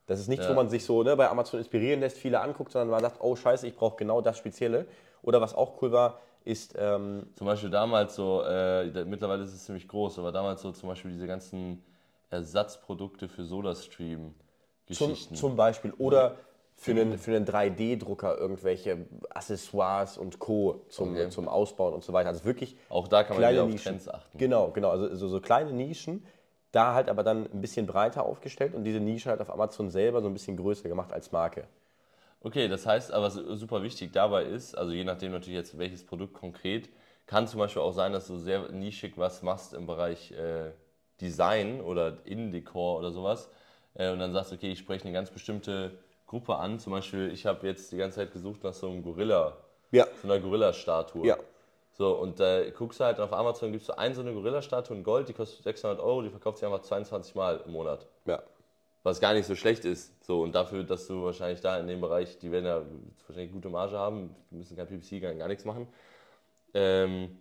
Das 0.06 0.18
ist 0.18 0.28
nichts, 0.28 0.46
Ja. 0.46 0.50
wo 0.52 0.56
man 0.56 0.68
sich 0.68 0.84
so 0.84 1.02
ne, 1.02 1.14
bei 1.16 1.28
Amazon 1.28 1.60
inspirieren 1.60 2.00
lässt, 2.00 2.16
viele 2.16 2.40
anguckt, 2.40 2.72
sondern 2.72 2.88
man 2.88 3.02
sagt, 3.02 3.18
oh 3.20 3.36
scheiße, 3.36 3.66
ich 3.66 3.76
brauche 3.76 3.96
genau 3.96 4.20
das 4.22 4.38
Spezielle. 4.38 4.86
Oder 5.22 5.40
was 5.40 5.54
auch 5.54 5.80
cool 5.82 5.92
war, 5.92 6.18
ist, 6.44 6.74
ähm, 6.78 7.26
Zum 7.36 7.46
Beispiel 7.46 7.70
damals 7.70 8.14
so, 8.14 8.42
äh, 8.42 8.90
da- 8.90 9.04
mittlerweile 9.04 9.42
ist 9.44 9.52
es 9.54 9.64
ziemlich 9.64 9.86
groß, 9.88 10.18
aber 10.18 10.32
damals 10.32 10.62
so 10.62 10.72
zum 10.72 10.88
Beispiel 10.88 11.10
diese 11.10 11.26
ganzen 11.26 11.82
Ersatzprodukte 12.30 13.28
für 13.28 13.36
zum, 13.42 13.48
SodaStream-Geschichten. 13.48 15.34
zum 15.34 15.56
Beispiel, 15.56 15.92
oder 15.98 16.36
für 16.74 16.92
einen, 16.92 17.18
für 17.18 17.34
einen 17.34 17.44
3D-Drucker 17.44 18.38
irgendwelche 18.38 19.06
Accessoires 19.30 20.16
und 20.16 20.38
Co. 20.38 20.84
zum, 20.88 21.12
Okay. 21.12 21.28
zum 21.30 21.48
Ausbauen 21.48 21.92
und 21.94 22.04
so 22.04 22.12
weiter. 22.12 22.28
Also 22.28 22.44
wirklich 22.44 22.76
Auch 22.88 23.08
da 23.08 23.24
kann 23.24 23.34
man 23.36 23.40
kleine 23.40 23.54
wieder 23.54 23.64
auf 23.64 23.70
Nischen. 23.70 23.84
Trends 23.92 24.08
achten. 24.08 24.38
Genau, 24.38 24.70
genau. 24.70 24.90
Also 24.90 25.14
so, 25.16 25.28
so 25.28 25.40
kleine 25.40 25.72
Nischen, 25.72 26.24
da 26.70 26.94
halt 26.94 27.08
aber 27.08 27.24
dann 27.24 27.50
ein 27.52 27.60
bisschen 27.60 27.86
breiter 27.86 28.24
aufgestellt 28.24 28.74
und 28.74 28.84
diese 28.84 29.00
Nische 29.00 29.30
halt 29.30 29.40
auf 29.40 29.50
Amazon 29.50 29.90
selber 29.90 30.20
so 30.22 30.28
ein 30.28 30.34
bisschen 30.34 30.56
größer 30.56 30.88
gemacht 30.88 31.12
als 31.12 31.32
Marke. 31.32 31.64
Okay, 32.40 32.68
das 32.68 32.86
heißt 32.86 33.12
aber, 33.12 33.26
was 33.26 33.34
super 33.34 33.82
wichtig 33.82 34.12
dabei 34.12 34.44
ist, 34.44 34.76
also 34.76 34.92
je 34.92 35.04
nachdem 35.04 35.32
natürlich 35.32 35.56
jetzt 35.56 35.76
welches 35.78 36.06
Produkt 36.06 36.34
konkret, 36.34 36.88
kann 37.26 37.46
zum 37.46 37.58
Beispiel 37.58 37.82
auch 37.82 37.92
sein, 37.92 38.12
dass 38.12 38.26
du 38.28 38.38
sehr 38.38 38.70
nischig 38.70 39.14
was 39.16 39.42
machst 39.42 39.74
im 39.74 39.86
Bereich 39.86 40.32
äh, 40.32 40.70
Design 41.20 41.80
oder 41.80 42.18
Innendekor 42.24 42.98
oder 42.98 43.10
sowas 43.10 43.50
äh, 43.94 44.10
und 44.10 44.20
dann 44.20 44.32
sagst, 44.32 44.52
okay, 44.52 44.70
ich 44.72 44.78
spreche 44.78 45.04
eine 45.04 45.12
ganz 45.12 45.30
bestimmte 45.30 45.98
Gruppe 46.26 46.56
an. 46.56 46.78
Zum 46.78 46.92
Beispiel, 46.92 47.30
ich 47.32 47.44
habe 47.44 47.66
jetzt 47.66 47.90
die 47.90 47.96
ganze 47.96 48.16
Zeit 48.16 48.32
gesucht 48.32 48.62
nach 48.62 48.72
so 48.72 48.88
einem 48.88 49.02
Gorilla, 49.02 49.56
Ja. 49.90 50.06
so 50.22 50.28
einer 50.28 50.40
Gorilla-Statue. 50.40 51.26
Ja. 51.26 51.36
So, 51.92 52.14
und 52.16 52.38
da 52.38 52.60
äh, 52.60 52.70
guckst 52.70 53.00
du 53.00 53.04
halt 53.04 53.18
auf 53.18 53.32
Amazon, 53.32 53.72
gibst 53.72 53.88
du 53.88 53.98
ein 53.98 54.14
so 54.14 54.20
eine 54.20 54.32
Gorilla-Statue 54.32 54.96
in 54.96 55.02
Gold, 55.02 55.28
die 55.28 55.32
kostet 55.32 55.64
600 55.64 55.98
Euro, 55.98 56.22
die 56.22 56.30
verkauft 56.30 56.58
sich 56.58 56.66
einfach 56.66 56.82
22 56.82 57.34
Mal 57.34 57.60
im 57.66 57.72
Monat. 57.72 58.06
Ja. 58.24 58.40
Was 59.08 59.20
gar 59.20 59.32
nicht 59.32 59.46
so 59.46 59.54
schlecht 59.54 59.86
ist. 59.86 60.12
So, 60.22 60.42
und 60.42 60.54
dafür, 60.54 60.84
dass 60.84 61.06
du 61.06 61.24
wahrscheinlich 61.24 61.62
da 61.62 61.78
in 61.78 61.86
dem 61.86 62.00
Bereich, 62.02 62.38
die 62.38 62.52
werden 62.52 62.66
ja 62.66 62.82
wahrscheinlich 63.26 63.52
gute 63.52 63.70
Marge 63.70 63.96
haben, 63.96 64.34
die 64.50 64.56
müssen 64.56 64.76
kein 64.76 64.86
PPC, 64.86 65.22
gar, 65.22 65.32
gar 65.32 65.48
nichts 65.48 65.64
machen. 65.64 65.88
Ähm, 66.74 67.38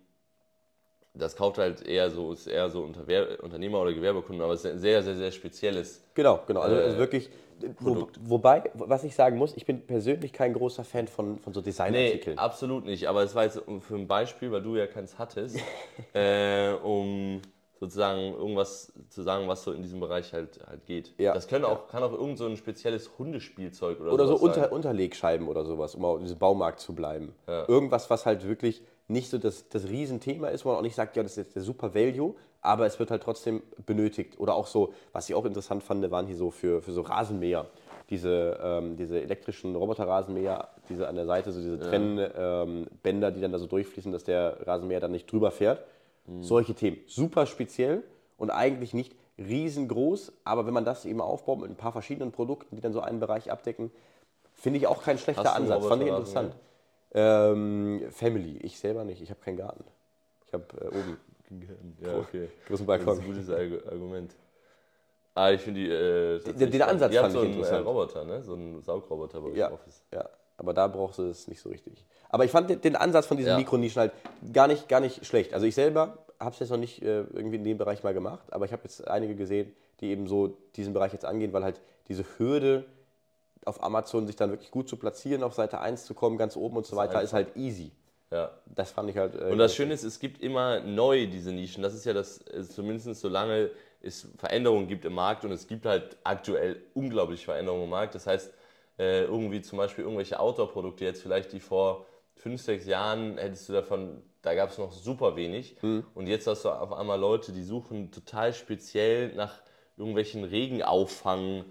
das 1.12 1.36
kauft 1.36 1.58
halt 1.58 1.86
eher 1.86 2.10
so, 2.10 2.32
ist 2.32 2.46
eher 2.46 2.70
so 2.70 2.82
Unter 2.82 3.02
Unternehmer 3.42 3.82
oder 3.82 3.92
Gewerbekunden, 3.92 4.42
aber 4.42 4.54
es 4.54 4.64
ist 4.64 4.70
ein 4.70 4.78
sehr, 4.78 5.02
sehr, 5.02 5.16
sehr 5.16 5.30
spezielles. 5.30 6.02
Genau, 6.14 6.40
genau. 6.46 6.60
Also, 6.60 6.76
also 6.76 6.98
wirklich. 6.98 7.28
Wo, 7.80 8.08
wobei, 8.20 8.70
was 8.72 9.02
ich 9.04 9.14
sagen 9.14 9.36
muss, 9.36 9.54
ich 9.56 9.66
bin 9.66 9.84
persönlich 9.84 10.32
kein 10.32 10.54
großer 10.54 10.84
Fan 10.84 11.08
von, 11.08 11.38
von 11.40 11.52
so 11.52 11.60
Designartikeln. 11.60 12.36
Nee, 12.36 12.40
absolut 12.40 12.86
nicht. 12.86 13.08
Aber 13.08 13.24
es 13.24 13.34
war 13.34 13.44
jetzt 13.44 13.60
für 13.80 13.94
ein 13.96 14.06
Beispiel, 14.06 14.52
weil 14.52 14.62
du 14.62 14.76
ja 14.76 14.86
keins 14.86 15.18
hattest, 15.18 15.58
äh, 16.14 16.70
um 16.74 17.42
sozusagen 17.80 18.34
irgendwas 18.34 18.92
zu 19.08 19.22
sagen, 19.22 19.46
was 19.46 19.62
so 19.62 19.72
in 19.72 19.82
diesem 19.82 20.00
Bereich 20.00 20.32
halt, 20.32 20.60
halt 20.66 20.84
geht. 20.86 21.14
Ja. 21.18 21.32
Das 21.32 21.46
können 21.46 21.64
auch, 21.64 21.88
kann 21.88 22.02
auch 22.02 22.12
irgend 22.12 22.38
so 22.38 22.46
ein 22.46 22.56
spezielles 22.56 23.10
Hundespielzeug 23.18 24.00
oder, 24.00 24.12
oder 24.12 24.26
so 24.26 24.36
unter, 24.36 24.72
Unterlegscheiben 24.72 25.46
oder 25.48 25.64
sowas, 25.64 25.94
um 25.94 26.04
auf 26.04 26.20
diesem 26.20 26.38
Baumarkt 26.38 26.80
zu 26.80 26.94
bleiben. 26.94 27.34
Ja. 27.46 27.68
Irgendwas, 27.68 28.10
was 28.10 28.26
halt 28.26 28.46
wirklich 28.46 28.82
nicht 29.06 29.30
so 29.30 29.38
das, 29.38 29.68
das 29.68 29.88
Riesenthema 29.88 30.48
ist, 30.48 30.64
wo 30.64 30.70
man 30.70 30.78
auch 30.78 30.82
nicht 30.82 30.96
sagt, 30.96 31.16
ja, 31.16 31.22
das 31.22 31.32
ist 31.32 31.38
jetzt 31.38 31.56
der 31.56 31.62
super 31.62 31.94
Value, 31.94 32.34
aber 32.60 32.86
es 32.86 32.98
wird 32.98 33.10
halt 33.10 33.22
trotzdem 33.22 33.62
benötigt. 33.86 34.38
Oder 34.38 34.54
auch 34.54 34.66
so, 34.66 34.92
was 35.12 35.28
ich 35.28 35.34
auch 35.34 35.44
interessant 35.44 35.82
fand, 35.82 36.10
waren 36.10 36.26
hier 36.26 36.36
so 36.36 36.50
für, 36.50 36.82
für 36.82 36.92
so 36.92 37.02
Rasenmäher. 37.02 37.66
Diese, 38.10 38.58
ähm, 38.62 38.96
diese 38.96 39.20
elektrischen 39.20 39.76
Roboterrasenmäher, 39.76 40.68
diese 40.88 41.06
an 41.08 41.14
der 41.14 41.26
Seite, 41.26 41.52
so 41.52 41.60
diese 41.60 41.76
ja. 41.76 41.90
Trennbänder, 41.90 43.28
ähm, 43.28 43.34
die 43.34 43.40
dann 43.40 43.52
da 43.52 43.58
so 43.58 43.66
durchfließen, 43.66 44.12
dass 44.12 44.24
der 44.24 44.66
Rasenmäher 44.66 45.00
dann 45.00 45.12
nicht 45.12 45.30
drüber 45.30 45.50
fährt. 45.50 45.84
Mhm. 46.28 46.42
Solche 46.42 46.74
Themen. 46.74 46.98
Super 47.06 47.46
speziell 47.46 48.04
und 48.36 48.50
eigentlich 48.50 48.94
nicht 48.94 49.16
riesengroß, 49.38 50.32
aber 50.44 50.66
wenn 50.66 50.74
man 50.74 50.84
das 50.84 51.04
eben 51.04 51.20
aufbaut 51.20 51.60
mit 51.60 51.70
ein 51.70 51.76
paar 51.76 51.92
verschiedenen 51.92 52.32
Produkten, 52.32 52.76
die 52.76 52.82
dann 52.82 52.92
so 52.92 53.00
einen 53.00 53.20
Bereich 53.20 53.50
abdecken, 53.50 53.90
finde 54.54 54.78
ich 54.78 54.86
auch 54.86 55.02
kein 55.02 55.18
schlechter 55.18 55.54
Ansatz. 55.54 55.86
Fand 55.86 56.02
ich 56.02 56.08
interessant. 56.08 56.54
Ähm, 57.14 58.02
Family, 58.10 58.58
ich 58.58 58.78
selber 58.78 59.04
nicht, 59.04 59.22
ich 59.22 59.30
habe 59.30 59.40
keinen 59.40 59.56
Garten. 59.56 59.84
Ich 60.46 60.52
habe 60.52 60.64
äh, 60.80 60.88
oben. 60.88 61.18
Ja, 62.04 62.18
okay. 62.18 62.50
Großen 62.66 62.84
Balkon. 62.84 63.06
Das 63.06 63.18
ist 63.20 63.24
ein 63.50 63.70
gutes 63.70 63.86
Argument. 63.90 64.36
Ah, 65.34 65.50
ich 65.50 65.62
finde 65.62 65.80
die. 65.80 65.88
Äh, 65.88 66.52
den, 66.52 66.70
den 66.70 66.82
Ansatz 66.82 67.16
fand 67.16 67.32
so 67.32 67.42
ich 67.42 67.48
interessant. 67.48 67.76
einen 67.78 67.86
Roboter, 67.86 68.24
ne? 68.26 68.42
So 68.42 68.52
einen 68.52 68.82
Saugroboter 68.82 69.40
bei 69.40 69.48
ja, 69.52 69.72
Office. 69.72 70.04
Ja, 70.12 70.28
aber 70.58 70.74
da 70.74 70.88
brauchst 70.88 71.18
du 71.18 71.22
es 71.22 71.48
nicht 71.48 71.60
so 71.60 71.70
richtig. 71.70 72.04
Aber 72.28 72.44
ich 72.44 72.50
fand 72.50 72.84
den, 72.84 72.96
Ansatz 72.96 73.26
von 73.26 73.36
diesen 73.36 73.50
ja. 73.50 73.56
Mikronischen 73.56 74.00
halt 74.00 74.12
gar 74.52 74.66
nicht, 74.66 74.88
gar 74.88 75.00
nicht 75.00 75.24
schlecht. 75.24 75.54
Also 75.54 75.64
ich 75.64 75.74
selber 75.74 76.18
habe 76.38 76.52
es 76.52 76.58
jetzt 76.58 76.70
noch 76.70 76.76
nicht 76.76 77.00
äh, 77.02 77.20
irgendwie 77.32 77.56
in 77.56 77.64
dem 77.64 77.78
Bereich 77.78 78.02
mal 78.02 78.12
gemacht, 78.12 78.52
aber 78.52 78.66
ich 78.66 78.72
habe 78.72 78.82
jetzt 78.84 79.06
einige 79.08 79.34
gesehen, 79.34 79.72
die 80.00 80.08
eben 80.08 80.26
so 80.26 80.58
diesen 80.76 80.92
Bereich 80.92 81.12
jetzt 81.12 81.24
angehen, 81.24 81.52
weil 81.52 81.64
halt 81.64 81.80
diese 82.08 82.24
Hürde 82.36 82.84
auf 83.64 83.82
Amazon 83.82 84.26
sich 84.26 84.36
dann 84.36 84.50
wirklich 84.50 84.70
gut 84.70 84.88
zu 84.88 84.96
platzieren, 84.96 85.42
auf 85.42 85.54
Seite 85.54 85.80
1 85.80 86.04
zu 86.04 86.14
kommen, 86.14 86.38
ganz 86.38 86.56
oben 86.56 86.76
und 86.76 86.86
so 86.86 86.96
weiter, 86.96 87.22
ist 87.22 87.32
halt 87.32 87.56
easy. 87.56 87.92
Ja. 88.30 88.50
Das 88.66 88.90
fand 88.90 89.10
ich 89.10 89.16
halt. 89.16 89.34
Äh, 89.34 89.50
und 89.50 89.58
das 89.58 89.74
Schöne 89.74 89.94
ist, 89.94 90.02
es 90.02 90.18
gibt 90.18 90.42
immer 90.42 90.80
neu 90.80 91.26
diese 91.26 91.52
Nischen. 91.52 91.82
Das 91.82 91.94
ist 91.94 92.04
ja 92.04 92.12
das, 92.12 92.44
zumindest 92.74 93.20
solange 93.20 93.70
es 94.02 94.28
Veränderungen 94.36 94.86
gibt 94.86 95.04
im 95.04 95.14
Markt 95.14 95.44
und 95.44 95.52
es 95.52 95.66
gibt 95.66 95.86
halt 95.86 96.16
aktuell 96.24 96.82
unglaublich 96.94 97.44
Veränderungen 97.44 97.84
im 97.84 97.90
Markt. 97.90 98.14
Das 98.14 98.26
heißt, 98.26 98.52
äh, 98.98 99.24
irgendwie 99.24 99.60
zum 99.60 99.78
Beispiel 99.78 100.04
irgendwelche 100.04 100.40
Outdoor-Produkte 100.40 101.04
jetzt 101.04 101.22
vielleicht, 101.22 101.52
die 101.52 101.60
vor 101.60 102.06
fünf, 102.34 102.62
sechs 102.62 102.86
Jahren 102.86 103.38
hättest 103.38 103.68
du 103.68 103.72
davon, 103.72 104.22
da 104.42 104.54
gab 104.54 104.70
es 104.70 104.78
noch 104.78 104.92
super 104.92 105.36
wenig. 105.36 105.76
Mhm. 105.82 106.04
Und 106.14 106.26
jetzt 106.26 106.46
hast 106.46 106.64
du 106.64 106.70
auf 106.70 106.92
einmal 106.92 107.18
Leute, 107.18 107.52
die 107.52 107.62
suchen 107.62 108.10
total 108.10 108.52
speziell 108.54 109.34
nach 109.34 109.62
irgendwelchen 109.96 110.44
Regenauffang- 110.44 111.64